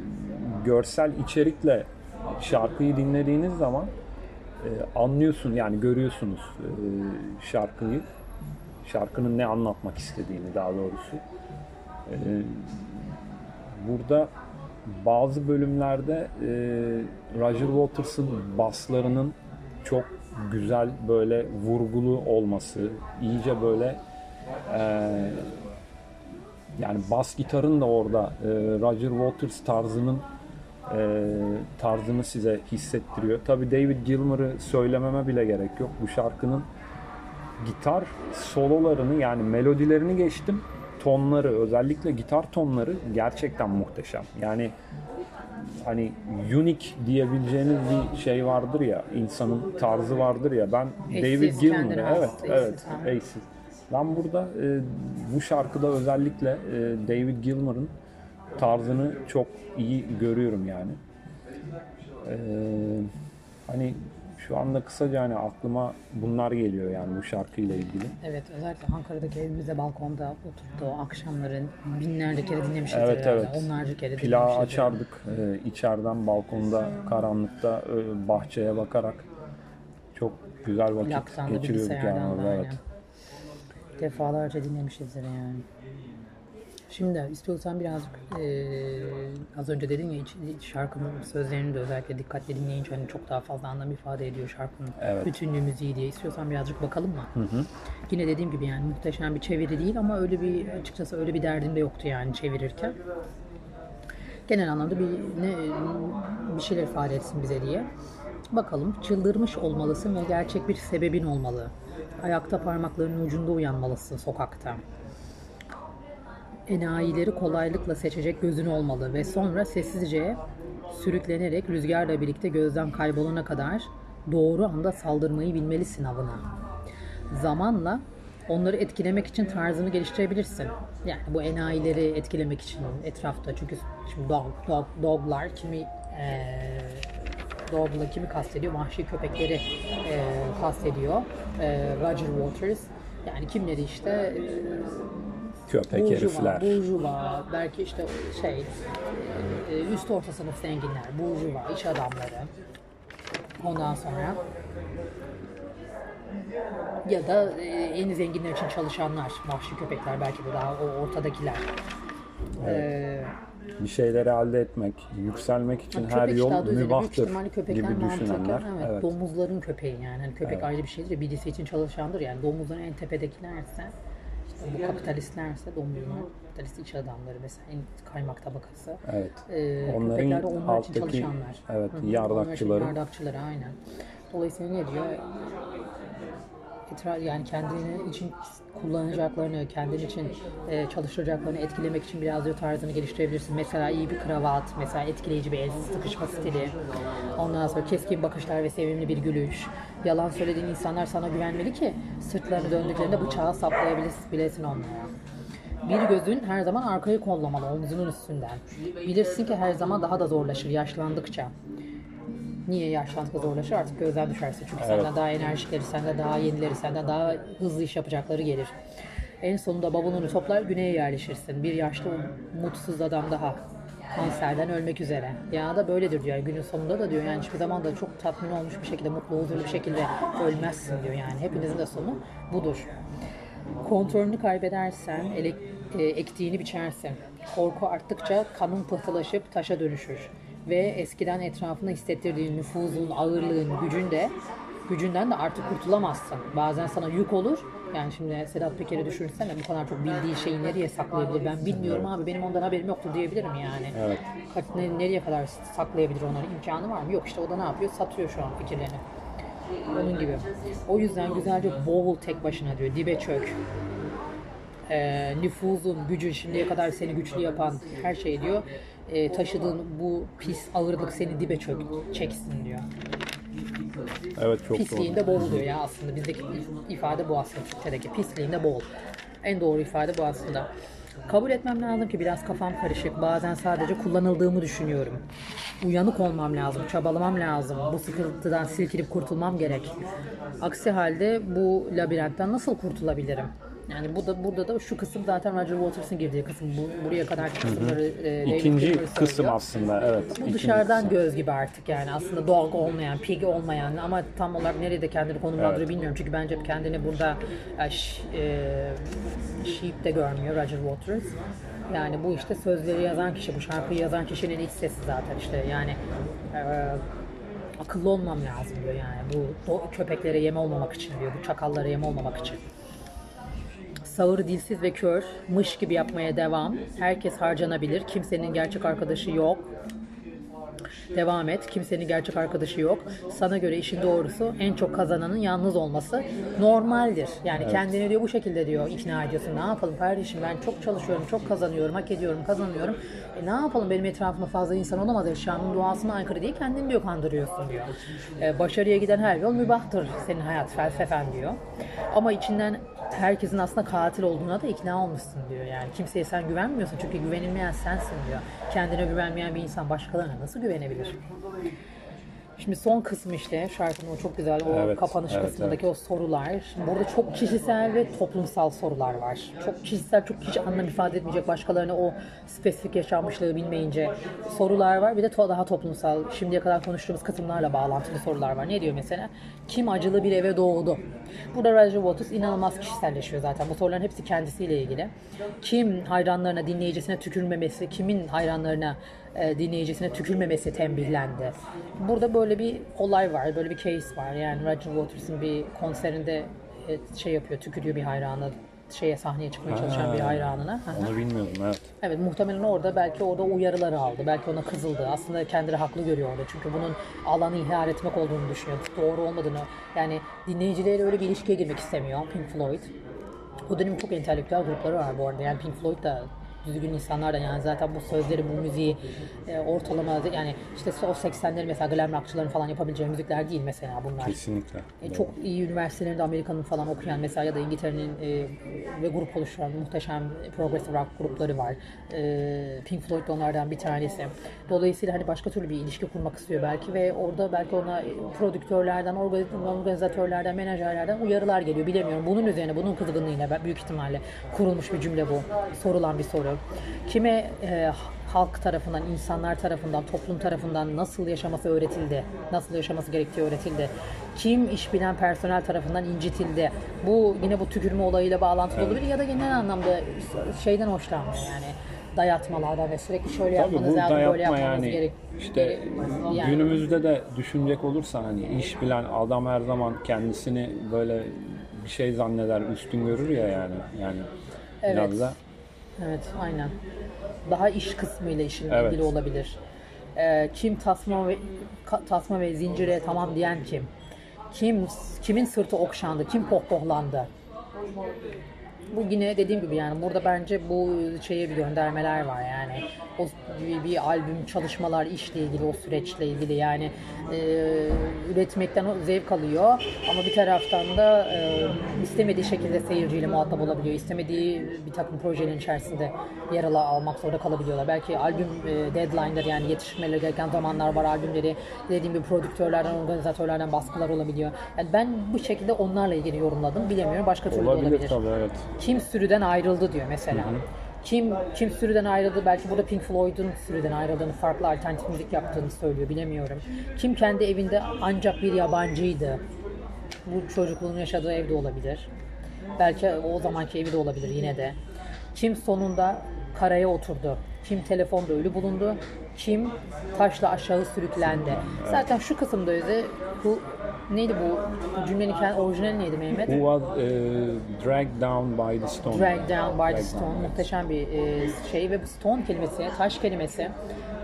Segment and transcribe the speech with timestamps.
[0.66, 1.84] görsel içerikle
[2.42, 3.86] şarkıyı dinlediğiniz zaman
[4.66, 6.66] e, anlıyorsun yani görüyorsunuz e,
[7.46, 8.02] şarkıyı.
[8.86, 11.16] Şarkının ne anlatmak istediğini daha doğrusu.
[12.12, 12.42] Ee,
[13.88, 14.28] burada
[15.06, 16.50] bazı bölümlerde e,
[17.40, 19.34] Roger Waters'ın baslarının
[19.84, 20.04] çok
[20.52, 22.90] güzel böyle vurgulu olması,
[23.22, 23.96] iyice böyle
[24.74, 24.82] e,
[26.80, 28.48] yani bas gitarın da orada e,
[28.80, 30.20] Roger Waters tarzının
[30.98, 31.26] e,
[31.78, 33.40] tarzını size hissettiriyor.
[33.46, 35.90] Tabi David Gilmour'ı söylememe bile gerek yok.
[36.02, 36.64] Bu şarkının
[37.66, 40.62] gitar sololarını yani melodilerini geçtim
[41.00, 44.24] tonları özellikle gitar tonları gerçekten muhteşem.
[44.42, 44.72] Yani
[45.86, 46.12] hani
[46.56, 52.30] unique diyebileceğiniz bir şey vardır ya insanın tarzı vardır ya ben Eşsiz, David Gilmour'u evet
[52.44, 53.10] evet ha.
[53.10, 53.42] eşsiz.
[53.94, 54.80] Ben burada e,
[55.36, 57.90] bu şarkıda özellikle e, David Gilmour'un
[58.60, 60.92] tarzını çok iyi görüyorum yani.
[62.28, 62.36] E,
[63.68, 63.94] hani
[64.50, 68.04] şu anda kısaca hani aklıma bunlar geliyor yani bu şarkıyla ilgili.
[68.24, 73.48] Evet özellikle Ankara'daki evimizde balkonda oturup da o akşamların binlerce kere dinlemişizdir Evet, herhalde.
[73.54, 73.64] evet.
[73.66, 74.62] Onlarca kere dinlemişizdir.
[74.62, 79.16] açardık e, içeriden balkonda karanlıkta e, bahçeye bakarak
[80.16, 80.34] çok
[80.66, 82.68] güzel vakit Plaktan geçiriyorduk yani orada evet.
[84.00, 85.56] Defalarca dinlemişizdir yani.
[86.90, 89.04] Şimdi istiyorsan birazcık eee,
[89.58, 90.24] az önce dedin ya
[90.62, 95.26] şarkının sözlerini de özellikle dikkatle dinleyince hani çok daha fazla anlam ifade ediyor şarkının Evet.
[95.26, 97.48] bütünlüğü müziği diye istiyorsan birazcık bakalım mı?
[98.12, 101.76] Yine dediğim gibi yani muhteşem bir çeviri değil ama öyle bir açıkçası öyle bir derdim
[101.76, 102.94] de yoktu yani çevirirken.
[104.48, 105.06] Genel anlamda bir
[105.42, 105.56] ne
[106.58, 107.84] bir şeyler ifade etsin bize diye.
[108.52, 111.68] Bakalım çıldırmış olmalısın ve gerçek bir sebebin olmalı.
[112.24, 114.76] Ayakta parmaklarının ucunda uyanmalısın sokakta.
[116.70, 120.36] Enayileri kolaylıkla seçecek gözün olmalı ve sonra sessizce
[121.04, 123.84] sürüklenerek rüzgarla birlikte gözden kaybolana kadar
[124.32, 126.40] doğru anda saldırmayı bilmelisin avına.
[127.42, 128.00] Zamanla
[128.50, 130.68] onları etkilemek için tarzını geliştirebilirsin.
[131.06, 133.56] Yani bu enayileri etkilemek için etrafta.
[133.56, 133.78] Çünkü
[134.14, 136.82] şimdi dog, dog, doglar kimi eee
[137.72, 138.74] dogla kimi kastediyor?
[138.74, 139.54] Vahşi köpekleri
[140.10, 140.24] eee
[140.62, 141.22] kastediyor.
[141.60, 142.80] Eee, Roger Waters.
[143.28, 144.44] Yani kimleri işte eee,
[145.70, 146.62] Köpek burjuva, herifler.
[146.62, 148.06] burjuva, belki işte
[148.42, 148.66] şey
[149.72, 152.44] e, üst orta sınıf zenginler, burjuva, iş adamları.
[153.66, 154.36] Ondan sonra
[157.10, 161.56] ya da e, en zenginler için çalışanlar, vahşi köpekler belki de daha o ortadakiler.
[162.68, 163.22] Ee,
[163.80, 167.28] Bir şeyleri elde etmek, yükselmek için yani her yol mübahtır
[167.68, 168.62] gibi düşünenler.
[168.76, 169.02] evet, Evet.
[169.04, 170.22] domuzların köpeği yani.
[170.22, 172.42] Hani köpek ayrı bir şeydir ya, birisi için çalışandır yani.
[172.44, 173.84] Domuzların en tepedekilerse,
[174.74, 177.80] bu kapitalistlerse domuzlar, kapitalist iş adamları mesela en
[178.14, 178.98] kaymak tabakası.
[179.12, 179.32] Evet.
[179.50, 181.60] Ee, Onların onlar için alttaki, çalışanlar.
[181.70, 182.80] evet, yardakçıları.
[182.80, 183.72] İçin yardakçıları aynen.
[184.34, 185.06] Dolayısıyla ne diyor?
[187.22, 188.32] Yani kendini için
[188.82, 190.28] kullanacaklarını, kendin için
[190.70, 193.56] e, çalıştıracaklarını etkilemek için biraz diyor tarzını geliştirebilirsin.
[193.56, 196.70] Mesela iyi bir kravat, mesela etkileyici bir el sıkışma stili.
[197.38, 199.68] Ondan sonra keskin bakışlar ve sevimli bir gülüş.
[200.06, 205.10] Yalan söylediğin insanlar sana güvenmeli ki sırtlarını döndüklerinde bıçağı saplayabilesin onlara.
[205.90, 208.58] Bir gözün her zaman arkayı kollamalı omzunun üstünden.
[209.08, 211.48] Bilirsin ki her zaman daha da zorlaşır yaşlandıkça.
[212.70, 213.76] Niye yaşlandıkça zorlaşır?
[213.76, 214.66] Artık gözden düşersin.
[214.70, 218.68] Çünkü senden daha enerjikleri, senden daha yenileri, senden daha hızlı iş yapacakları gelir.
[219.42, 221.64] En sonunda bavulunu toplar güneye yerleşirsin.
[221.64, 222.12] Bir yaşlı
[222.62, 223.56] mutsuz adam daha
[224.16, 225.32] kanserden ölmek üzere.
[225.52, 226.36] Ya da böyledir diyor.
[226.36, 229.38] Yani günün sonunda da diyor yani hiçbir zaman da çok tatmin olmuş bir şekilde, mutlu
[229.38, 230.06] huzurlu bir şekilde
[230.44, 231.40] ölmezsin diyor yani.
[231.40, 232.20] Hepinizin de sonu
[232.54, 232.88] budur.
[233.90, 235.56] Kontrolünü kaybedersen, elek,
[235.98, 237.12] e, ektiğini biçersin.
[237.56, 240.30] Korku arttıkça kanın pıhtılaşıp taşa dönüşür.
[240.70, 244.30] Ve eskiden etrafında hissettirdiğin nüfuzun, ağırlığın, gücün de
[244.90, 246.38] gücünden de artık kurtulamazsın.
[246.56, 247.60] Bazen sana yük olur.
[247.96, 251.46] Yani şimdi Sedat Peker'i düşünsene bu kadar çok bildiği şeyi nereye saklayabilir?
[251.46, 253.92] Ben bilmiyorum abi benim ondan haberim yoktu diyebilirim yani.
[254.00, 254.18] Evet.
[254.76, 256.46] Ne- nereye kadar saklayabilir onları?
[256.56, 257.14] imkanı var mı?
[257.14, 257.92] Yok işte o da ne yapıyor?
[257.92, 258.98] Satıyor şu an fikirlerini.
[259.92, 260.38] Onun gibi.
[260.88, 262.96] O yüzden güzelce boğul tek başına diyor.
[262.96, 263.56] Dibe çök.
[264.92, 268.64] Ee, nüfuzun, gücün şimdiye kadar seni güçlü yapan her şey diyor.
[269.14, 271.82] Ee, taşıdığın bu pis ağırlık seni dibe çök,
[272.14, 272.80] çeksin diyor.
[274.42, 274.78] Evet çok doğru.
[274.78, 276.16] Pisliğinde boğul diyor ya aslında.
[276.16, 276.42] Bizdeki
[276.90, 278.14] ifade bu aslında Türkçedeki.
[278.14, 278.82] Pisliğinde boğul.
[279.44, 280.72] En doğru ifade bu aslında.
[281.28, 283.22] Kabul etmem lazım ki biraz kafam karışık.
[283.22, 285.14] Bazen sadece kullanıldığımı düşünüyorum.
[285.86, 287.78] Uyanık olmam lazım, çabalamam lazım.
[287.94, 289.92] Bu sıkıntıdan silkinip kurtulmam gerek.
[290.62, 293.46] Aksi halde bu labirentten nasıl kurtulabilirim?
[293.92, 296.68] Yani bu da burada da şu kısım zaten Roger Waters'ın girdiği kısım.
[296.78, 299.56] Bu, buraya kadar kısımları e, David İkinci Cooper kısım söylüyor.
[299.56, 300.24] aslında evet.
[300.30, 301.10] Bu ikinci dışarıdan kısım.
[301.10, 305.78] göz gibi artık yani aslında dog olmayan, pig olmayan ama tam olarak nerede kendini konumlandırıyor
[305.80, 305.90] Evet.
[305.90, 306.16] bilmiyorum.
[306.18, 307.38] Çünkü bence kendini burada
[307.86, 308.92] e, ş- e,
[309.66, 311.24] sheep de görmüyor Roger Waters.
[311.96, 315.96] Yani bu işte sözleri yazan kişi, bu şarkıyı yazan kişinin iç sesi zaten işte yani
[316.56, 316.60] e,
[317.82, 322.38] akıllı olmam lazım diyor yani bu köpeklere yem olmamak için diyor, bu çakallara yem olmamak
[322.38, 322.58] için.
[324.20, 326.78] Sağır, dilsiz ve kör, mış gibi yapmaya devam.
[326.98, 328.04] Herkes harcanabilir.
[328.08, 329.70] Kimsenin gerçek arkadaşı yok.
[331.16, 331.68] Devam et.
[331.68, 333.00] Kimsenin gerçek arkadaşı yok.
[333.32, 336.24] Sana göre işin doğrusu en çok kazananın yalnız olması
[336.60, 337.30] normaldir.
[337.46, 339.56] Yani kendini diyor bu şekilde diyor ikna ediyorsun.
[339.56, 342.98] Ne yapalım kardeşim ben çok çalışıyorum, çok kazanıyorum, hak ediyorum, kazanıyorum.
[343.42, 345.38] E ne yapalım benim etrafımda fazla insan olamaz.
[345.38, 347.86] Şam'ın duasına aykırı değil kendini diyor kandırıyorsun diyor.
[348.42, 351.54] E, başarıya giden her yol mübahtır senin hayat felsefen diyor.
[352.16, 352.78] Ama içinden
[353.12, 355.88] herkesin aslında katil olduğuna da ikna olmuşsun diyor yani.
[355.94, 358.40] Kimseye sen güvenmiyorsun çünkü güvenilmeyen sensin diyor.
[358.74, 361.16] Kendine güvenmeyen bir insan başkalarına nasıl güvenebilir?
[362.64, 366.52] Şimdi son kısmı işte şarkının o çok güzel o Evet, kapanış evet, kısmındaki o sorular.
[366.74, 369.40] Şimdi burada çok kişisel ve toplumsal sorular var.
[369.66, 372.14] Çok kişisel, çok hiç anlam ifade etmeyecek başkalarına o
[372.48, 374.10] spesifik yaşanmışlığı bilmeyince
[374.58, 375.18] sorular var.
[375.18, 378.70] Bir de to- daha toplumsal, şimdiye kadar konuştuğumuz kısımlarla bağlantılı sorular var.
[378.70, 379.30] Ne diyor mesela?
[379.68, 380.98] Kim acılı bir eve doğdu?
[381.56, 383.70] Burada Roger Waters inanılmaz kişiselleşiyor zaten.
[383.70, 385.08] Bu soruların hepsi kendisiyle ilgili.
[385.62, 388.96] Kim hayranlarına, dinleyicisine tükürmemesi, kimin hayranlarına
[389.36, 391.52] dinleyicisine tükürmemesi tembihlendi.
[392.08, 394.34] Burada böyle bir olay var, böyle bir case var.
[394.34, 396.44] Yani Roger Waters'ın bir konserinde
[396.88, 398.52] e, şey yapıyor, tükürüyor bir hayranı
[398.92, 400.82] şeye sahneye çıkmaya çalışan bir hayranına.
[401.00, 401.82] Onu bilmiyordum evet.
[402.02, 404.24] Evet muhtemelen orada belki orada uyarıları aldı.
[404.28, 405.08] Belki ona kızıldı.
[405.08, 406.42] Aslında kendileri haklı görüyor orada.
[406.52, 406.92] Çünkü bunun
[407.26, 408.80] alanı ihbar etmek olduğunu düşünüyor.
[408.98, 409.60] Doğru olmadığını.
[409.96, 412.84] Yani dinleyicileriyle öyle bir ilişkiye girmek istemiyor Pink Floyd.
[413.70, 415.42] O dönemin çok entelektüel grupları var bu arada.
[415.42, 416.24] Yani Pink Floyd da
[416.74, 418.98] düzgün insanlar da yani zaten bu sözleri bu müziği
[419.48, 424.26] e, ortalama yani işte o 80'leri mesela glam rockçıların falan yapabileceği müzikler değil mesela bunlar.
[424.26, 424.80] Kesinlikle.
[425.02, 428.48] E, çok iyi üniversitelerinde Amerika'nın falan okuyan mesela ya da İngiltere'nin e,
[429.02, 430.24] ve grup oluşturan muhteşem
[430.58, 431.76] progressive rock grupları var.
[432.14, 434.26] E, Pink Floyd da onlardan bir tanesi.
[434.70, 438.04] Dolayısıyla hani başka türlü bir ilişki kurmak istiyor belki ve orada belki ona
[438.40, 441.88] prodüktörlerden, orga- organizatörlerden, menajerlerden uyarılar geliyor.
[441.88, 442.26] Bilemiyorum.
[442.26, 444.22] Bunun üzerine, bunun kızgınlığıyla büyük ihtimalle
[444.58, 445.42] kurulmuş bir cümle bu.
[445.84, 446.58] Sorulan bir soru.
[447.10, 447.92] Kime e,
[448.34, 452.24] halk tarafından, insanlar tarafından, toplum tarafından nasıl yaşaması öğretildi?
[452.52, 453.90] Nasıl yaşaması gerektiği öğretildi?
[454.38, 456.72] Kim iş bilen personel tarafından incitildi?
[457.08, 460.00] Bu yine bu tükürme olayıyla bağlantılı olabilir ya da genel anlamda
[460.64, 461.66] şeyden hoşlanmıyor yani
[462.18, 465.12] dayatmalardan ve sürekli şöyle Tabii yapmanız lazım, böyle yapmanız yani gerek.
[465.40, 466.52] işte gerek- yani.
[466.52, 471.24] günümüzde de düşünecek olursan hani iş bilen adam her zaman kendisini böyle
[471.84, 473.74] bir şey zanneder, üstün görür ya yani.
[474.02, 474.18] Yani
[474.84, 475.20] biraz Evet.
[475.20, 475.34] da
[476.08, 476.70] Evet, aynen.
[477.52, 478.94] Daha iş kısmıyla işin Evet.
[478.94, 479.56] ilgili olabilir.
[480.18, 481.38] Ee, kim tasma ve
[481.88, 483.88] ka- tasma ve zincire tamam diyen kim?
[484.54, 484.88] Kim
[485.22, 486.28] kimin sırtı okşandı?
[486.28, 487.28] Kim pohpohlandı?
[488.96, 490.90] Bu yine dediğim gibi yani burada bence bu
[491.22, 492.84] şeye bir göndermeler var yani.
[493.20, 493.26] O
[493.68, 496.92] bir, bir albüm çalışmalar işle ilgili o süreçle ilgili yani
[497.34, 497.38] e,
[498.34, 501.68] üretmekten o zevk alıyor ama bir taraftan da e,
[502.04, 503.96] istemediği şekilde seyirciyle muhatap olabiliyor.
[503.96, 506.12] İstemediği bir takım projenin içerisinde
[506.54, 507.88] yer ala- almak zorunda kalabiliyorlar.
[507.88, 511.56] Belki albüm e, deadline'ları yani yetiştirmeleri gereken zamanlar var albümleri.
[511.90, 514.52] Dediğim gibi prodüktörlerden, organizatörlerden baskılar olabiliyor.
[514.78, 516.90] Yani ben bu şekilde onlarla ilgili yorumladım.
[516.90, 517.26] Bilemiyorum.
[517.26, 518.10] Başka türlü olabilir olabilir.
[518.10, 518.52] tabii evet.
[518.80, 520.44] Kim sürüden ayrıldı diyor mesela.
[521.04, 526.10] Kim kim sürüden ayrıldı belki burada Pink Floyd'un sürüden ayrıldığını, farklı alternatif müzik yaptığını söylüyor
[526.10, 526.62] bilemiyorum.
[526.98, 529.40] Kim kendi evinde ancak bir yabancıydı.
[530.26, 532.10] Bu çocukluğunu yaşadığı evde olabilir.
[532.80, 534.74] Belki o zamanki evi de olabilir yine de.
[535.36, 536.22] Kim sonunda
[536.60, 537.38] karaya oturdu.
[537.66, 538.96] Kim telefonda ölü bulundu.
[539.38, 539.72] Kim
[540.18, 541.56] taşla aşağı sürüklendi.
[541.92, 543.06] Zaten şu kısımda öze
[543.44, 543.60] bu
[544.12, 544.60] neydi bu?
[545.08, 546.50] cümlenin kendi orijinali neydi Mehmet?
[546.50, 547.06] Who was eh,
[547.86, 549.20] dragged down by the stone?
[549.20, 550.42] Drag Down by the Stone Down.
[550.42, 553.70] muhteşem bir e, şey ve bu stone kelimesi, taş kelimesi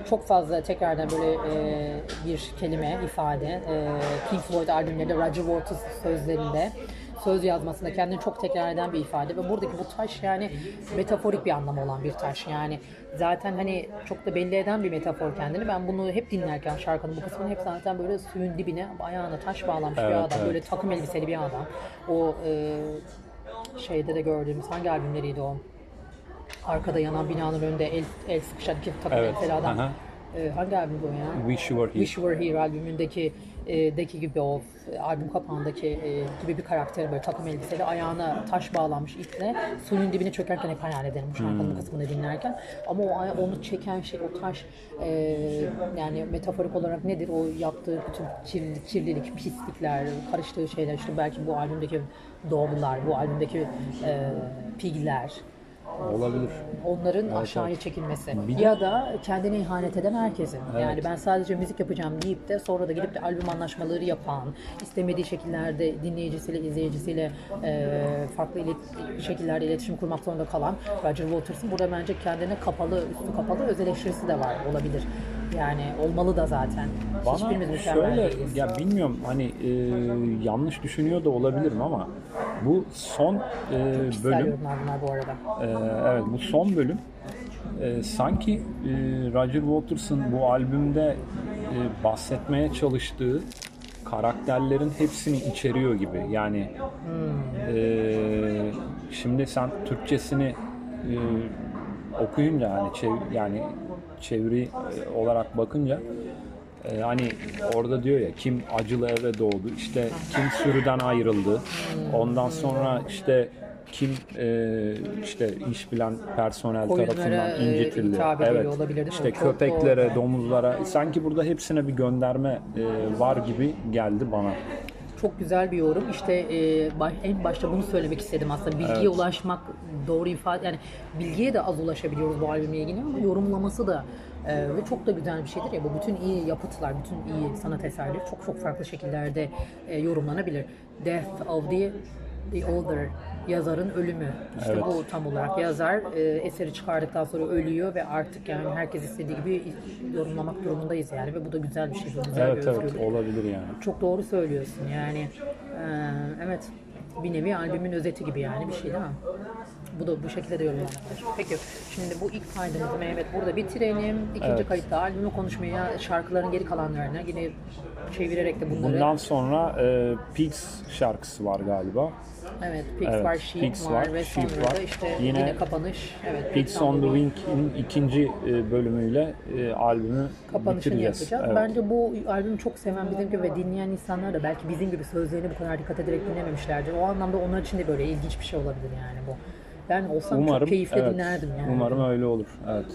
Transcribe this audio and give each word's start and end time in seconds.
çok 0.09 0.27
fazla 0.27 0.61
tekrardan 0.61 1.09
böyle 1.11 1.31
e, 1.31 2.01
bir 2.25 2.51
kelime, 2.59 2.97
ifade. 3.05 3.45
E, 3.45 3.87
Pink 4.29 4.41
Floyd 4.41 4.67
albümlerinde 4.67 5.15
Roger 5.15 5.33
Waters 5.33 5.79
sözlerinde 6.03 6.71
söz 7.25 7.43
yazmasında 7.43 7.93
kendini 7.93 8.19
çok 8.19 8.41
tekrar 8.41 8.71
eden 8.73 8.93
bir 8.93 8.99
ifade 8.99 9.37
ve 9.37 9.49
buradaki 9.49 9.77
bu 9.77 9.97
taş 9.97 10.23
yani 10.23 10.51
metaforik 10.95 11.45
bir 11.45 11.51
anlamı 11.51 11.83
olan 11.83 12.03
bir 12.03 12.11
taş 12.11 12.47
yani 12.47 12.79
zaten 13.15 13.53
hani 13.53 13.89
çok 14.05 14.25
da 14.25 14.35
belli 14.35 14.55
eden 14.55 14.83
bir 14.83 14.89
metafor 14.89 15.35
kendini 15.35 15.67
ben 15.67 15.87
bunu 15.87 16.11
hep 16.11 16.31
dinlerken 16.31 16.77
şarkının 16.77 17.15
bu 17.17 17.21
kısmını 17.21 17.49
hep 17.49 17.59
zaten 17.63 17.99
böyle 17.99 18.17
suyun 18.17 18.57
dibine 18.57 18.87
ayağına 18.99 19.39
taş 19.39 19.67
bağlamış 19.67 19.97
bir 19.97 20.03
Evet, 20.03 20.15
adam 20.15 20.29
evet. 20.37 20.47
böyle 20.47 20.61
takım 20.61 20.91
elbiseli 20.91 21.27
bir 21.27 21.37
adam 21.37 21.65
o 22.09 22.35
e, 22.45 22.77
şeyde 23.77 24.15
de 24.15 24.21
gördüğümüz 24.21 24.65
hangi 24.65 24.91
albümleriydi 24.91 25.41
o? 25.41 25.57
Arkada 26.65 26.99
yanan 26.99 27.29
binanın 27.29 27.61
önünde 27.61 27.85
el, 27.85 28.03
el 28.27 28.39
sıkışan 28.41 28.75
iki 28.77 28.91
takım 29.03 29.17
Evet, 29.17 29.29
elbiseli 29.29 29.53
adam. 29.53 29.79
aha. 29.79 29.91
Ee, 30.37 30.49
hangi 30.49 30.77
albümdü 30.77 31.05
o 31.05 31.11
ya? 31.11 31.47
Wish 31.47 31.71
you 31.71 31.79
were 31.79 31.93
here. 31.93 32.05
Wish 32.05 32.17
You 32.17 32.29
Were 32.29 32.49
Here 32.49 32.59
albümündeki 32.59 33.21
e, 33.27 33.31
deki 33.67 34.19
gibi 34.19 34.41
o 34.41 34.61
e, 34.91 34.99
albüm 34.99 35.31
kapağındaki 35.33 35.87
e, 35.87 36.23
gibi 36.41 36.57
bir 36.57 36.63
karakter 36.63 37.11
böyle 37.11 37.21
takım 37.21 37.47
elbiseli 37.47 37.83
ayağına 37.83 38.45
taş 38.45 38.73
bağlanmış 38.73 39.15
iple 39.15 39.55
suyun 39.89 40.13
dibine 40.13 40.31
çökerken 40.31 40.69
hep 40.69 40.83
hayal 40.83 41.05
ederim 41.05 41.27
bu 41.31 41.35
şarkının 41.35 41.69
Hmm. 41.69 41.75
kısmını 41.75 42.09
dinlerken 42.09 42.59
ama 42.87 43.03
o 43.03 43.41
onu 43.41 43.61
çeken 43.61 44.01
şey 44.01 44.19
o 44.19 44.39
taş 44.39 44.65
e, 45.03 45.09
yani 45.97 46.25
metaforik 46.31 46.75
olarak 46.75 47.03
nedir 47.03 47.29
o 47.29 47.45
yaptığı 47.59 48.01
bütün 48.09 48.25
kirlilik, 48.45 48.87
kirlilik 48.87 49.35
pislikler 49.37 50.07
karıştığı 50.31 50.67
şeyler 50.67 50.93
işte 50.93 51.17
belki 51.17 51.47
bu 51.47 51.57
albümdeki 51.57 52.01
doblar 52.51 53.07
bu 53.07 53.15
albümdeki 53.15 53.67
e, 54.03 54.29
pigler 54.79 55.31
Olabilir. 56.13 56.49
onların 56.85 57.29
aşağıya 57.29 57.75
çekilmesi 57.75 58.37
Bir 58.47 58.57
ya 58.57 58.79
da 58.79 59.15
kendine 59.23 59.57
ihanet 59.57 59.97
eden 59.97 60.13
herkesin. 60.13 60.59
Yani 60.81 61.01
ben 61.03 61.15
sadece 61.15 61.55
müzik 61.55 61.79
yapacağım 61.79 62.21
deyip 62.21 62.49
de 62.49 62.59
sonra 62.59 62.87
da 62.87 62.91
gidip 62.91 63.13
de 63.15 63.19
albüm 63.19 63.49
anlaşmaları 63.49 64.03
yapan, 64.03 64.43
istemediği 64.81 65.25
şekillerde 65.25 66.03
dinleyicisiyle, 66.03 66.59
izleyicisiyle 66.59 67.31
e, 67.63 67.93
farklı 68.37 68.59
ilet- 68.59 69.21
şekillerde 69.21 69.65
iletişim 69.65 69.97
kurmak 69.97 70.23
zorunda 70.23 70.45
kalan 70.45 70.75
Roger 71.03 71.25
Waters'ın 71.27 71.71
burada 71.71 71.91
bence 71.91 72.19
kendine 72.23 72.59
kapalı, 72.59 72.95
üstü 73.11 73.35
kapalı 73.35 73.59
öz 73.63 73.79
eleştirisi 73.79 74.27
de 74.27 74.39
var 74.39 74.55
olabilir. 74.71 75.03
Yani 75.57 75.81
olmalı 76.03 76.37
da 76.37 76.47
zaten. 76.47 76.87
Hiçbirimiz 77.33 77.67
Bana 77.67 77.71
mükemmel 77.71 77.79
şöyle 78.15 78.31
değiliz. 78.31 78.57
ya 78.57 78.67
bilmiyorum 78.77 79.19
hani 79.25 79.43
e, 79.43 79.69
yanlış 80.43 80.83
düşünüyor 80.83 81.25
da 81.25 81.29
olabilirim 81.29 81.81
ama 81.81 82.07
bu 82.65 82.85
son 82.93 83.35
e, 83.35 83.39
bölüm 84.23 84.57
bu 85.07 85.11
arada. 85.11 85.31
e, 85.63 85.67
evet 86.11 86.23
bu 86.33 86.37
son 86.37 86.75
bölüm 86.75 86.97
e, 87.81 88.03
sanki 88.03 88.53
e, 88.53 88.89
Roger 89.33 89.61
Waters'ın 89.61 90.23
bu 90.31 90.45
albümde 90.51 91.15
e, 91.73 92.03
bahsetmeye 92.03 92.73
çalıştığı 92.73 93.41
karakterlerin 94.05 94.91
hepsini 94.97 95.37
içeriyor 95.37 95.93
gibi. 95.93 96.21
Yani 96.31 96.69
e, 97.73 98.71
şimdi 99.11 99.47
sen 99.47 99.69
Türkçesini 99.85 100.43
e, 100.43 101.13
okuyunca 102.23 102.71
hani 102.73 102.87
çev- 102.89 103.33
yani 103.33 103.63
çeviri 104.21 104.61
e, 104.63 105.19
olarak 105.19 105.57
bakınca 105.57 105.99
e, 106.91 106.99
hani 106.99 107.29
orada 107.75 108.03
diyor 108.03 108.19
ya 108.19 108.31
kim 108.31 108.63
acılı 108.73 109.07
eve 109.09 109.37
doğdu 109.37 109.69
işte 109.77 110.09
kim 110.35 110.43
sürüden 110.63 110.99
ayrıldı 110.99 111.61
ondan 112.13 112.49
sonra 112.49 113.01
işte 113.09 113.49
kim 113.91 114.09
e, 114.37 114.93
işte 115.23 115.49
iş 115.71 115.91
bilen 115.91 116.15
personel 116.35 116.87
Koyunlara, 116.87 117.15
tarafından 117.15 117.49
e, 117.49 117.79
incitildi. 117.79 118.17
Evet. 118.39 118.65
olabilir? 118.65 119.07
İşte 119.07 119.31
köpeklere, 119.31 120.09
doğru. 120.09 120.15
domuzlara 120.15 120.85
sanki 120.85 121.23
burada 121.23 121.43
hepsine 121.43 121.87
bir 121.87 121.93
gönderme 121.93 122.59
e, 122.77 123.19
var 123.19 123.37
gibi 123.37 123.75
geldi 123.91 124.31
bana. 124.31 124.51
Çok 125.21 125.39
güzel 125.39 125.71
bir 125.71 125.77
yorum. 125.77 126.03
İşte 126.11 126.33
e, 126.33 126.99
baş- 126.99 127.13
en 127.23 127.43
başta 127.43 127.71
bunu 127.71 127.83
söylemek 127.83 128.19
istedim 128.19 128.51
aslında. 128.51 128.79
Bilgiye 128.79 128.97
Evet. 128.97 129.07
ulaşmak 129.07 129.59
doğru 130.07 130.29
ifade 130.29 130.65
yani 130.65 130.77
bilgiye 131.19 131.53
de 131.53 131.61
az 131.61 131.79
ulaşabiliyoruz 131.79 132.41
bu 132.41 132.51
albümle 132.51 132.77
ilgili 132.77 133.01
ama 133.01 133.19
yorumlaması 133.19 133.87
da 133.87 134.05
e, 134.47 134.69
ve 134.75 134.85
çok 134.89 135.05
da 135.05 135.11
güzel 135.11 135.43
bir 135.43 135.47
şeydir 135.49 135.71
ya 135.71 135.83
bu 135.83 135.89
bütün 136.01 136.15
iyi 136.15 136.47
yapıtlar, 136.47 136.93
bütün 137.03 137.15
iyi 137.15 137.57
sanat 137.57 137.85
eserleri 137.85 138.17
çok 138.29 138.45
çok 138.45 138.59
farklı 138.59 138.85
şekillerde 138.85 139.49
e, 139.87 139.97
yorumlanabilir. 139.99 140.65
Death 141.05 141.49
of 141.49 141.69
the 141.69 141.91
the 142.51 142.65
Older 142.65 143.07
yazarın 143.47 143.89
ölümü. 143.89 144.27
İşte 144.59 144.71
Evet. 144.73 144.83
bu 144.85 145.03
tam 145.11 145.27
olarak 145.27 145.57
yazar 145.59 145.99
e, 146.15 146.21
eseri 146.21 146.73
çıkardıktan 146.73 147.23
sonra 147.23 147.43
ölüyor 147.45 147.95
ve 147.95 148.05
artık 148.05 148.49
yani 148.49 148.69
herkes 148.75 149.03
istediği 149.03 149.35
gibi 149.37 149.63
yorumlamak 150.15 150.63
durumundayız 150.63 151.11
yani 151.11 151.33
ve 151.33 151.45
bu 151.45 151.51
da 151.51 151.57
güzel 151.57 151.89
bir 151.91 151.95
şey. 151.95 152.11
Güzel 152.25 152.47
Evet 152.47 152.57
bir 152.63 152.67
evet 152.67 152.83
özgürlük. 152.83 153.01
olabilir 153.01 153.43
yani. 153.43 153.65
Çok 153.81 154.01
doğru 154.01 154.23
söylüyorsun 154.23 154.87
yani. 154.95 155.19
Ee, 155.19 156.09
evet 156.45 156.63
bir 157.23 157.33
nevi 157.33 157.55
albümün 157.55 157.91
özeti 157.91 158.25
gibi 158.25 158.39
yani 158.41 158.67
bir 158.67 158.73
şey 158.73 158.83
değil 158.83 159.03
mi? 159.03 159.09
Bu 159.99 160.07
da 160.07 160.23
bu 160.23 160.29
şekilde 160.29 160.59
de 160.59 160.63
yorumlanabilir. 160.63 160.99
Peki 161.37 161.55
şimdi 161.89 162.15
bu 162.21 162.31
ilk 162.31 162.55
kaydımızı 162.55 162.97
Mehmet 162.99 163.25
burada 163.35 163.55
bitirelim. 163.55 164.17
İkinci 164.35 164.51
Evet. 164.53 164.67
kayıtta 164.67 164.99
albümü 164.99 165.31
konuşmaya, 165.31 165.99
şarkıların 165.99 166.51
geri 166.51 166.65
kalanlarına 166.65 167.19
yine 167.27 167.49
çevirerek 168.17 168.61
de 168.61 168.69
bunları. 168.71 168.93
Bundan 168.93 169.15
sonra 169.15 169.81
e, 169.81 170.15
Pigs 170.33 170.89
şarkısı 170.89 171.45
var 171.45 171.59
galiba. 171.59 172.11
Evet, 172.63 172.85
Pigs 172.99 173.11
Evet, 173.13 173.25
var, 173.25 173.35
Sheep 173.35 173.63
Pigs 173.65 173.89
var, 173.89 174.13
ve 174.13 174.23
Sheep 174.23 174.51
sonra 174.51 174.65
var. 174.65 174.75
da 174.75 174.79
işte 174.81 175.07
Yine 175.21 175.39
yine, 175.39 175.55
kapanış. 175.55 176.15
Evet, 176.29 176.53
Pigs 176.53 176.81
on 176.81 177.01
the 177.01 177.07
Wing'in 177.07 177.73
ikinci 177.77 178.31
e, 178.47 178.71
bölümüyle 178.71 179.33
e, 179.57 179.71
albümü 179.73 180.27
kapanışını 180.51 180.93
bitireceğiz. 180.93 181.21
yapacağız. 181.21 181.43
Evet. 181.47 181.55
Bence 181.55 181.89
bu 181.89 182.13
albümü 182.27 182.57
çok 182.57 182.79
seven 182.79 183.07
bizim 183.11 183.29
gibi 183.31 183.41
ve 183.41 183.55
dinleyen 183.55 183.89
insanlar 183.89 184.33
da 184.33 184.43
belki 184.43 184.69
bizim 184.69 184.91
gibi 184.91 185.03
sözlerini 185.03 185.49
bu 185.49 185.57
kadar 185.57 185.79
dikkat 185.79 185.99
ederek 185.99 186.21
dinlememişlerdir. 186.31 186.93
O 186.93 187.03
anlamda 187.03 187.37
onlar 187.37 187.61
için 187.61 187.77
de 187.77 187.87
böyle 187.87 188.05
ilginç 188.05 188.39
bir 188.39 188.45
şey 188.45 188.59
olabilir 188.59 188.89
yani 189.01 189.19
bu. 189.27 189.35
Ben 189.89 190.05
olsam 190.09 190.39
Umarım 190.39 190.59
çok 190.59 190.69
keyifle 190.69 190.99
evet, 190.99 191.13
dinlerdim 191.13 191.49
yani. 191.59 191.71
Umarım 191.71 192.09
öyle 192.09 192.25
olur. 192.25 192.47
Evet. 192.69 192.85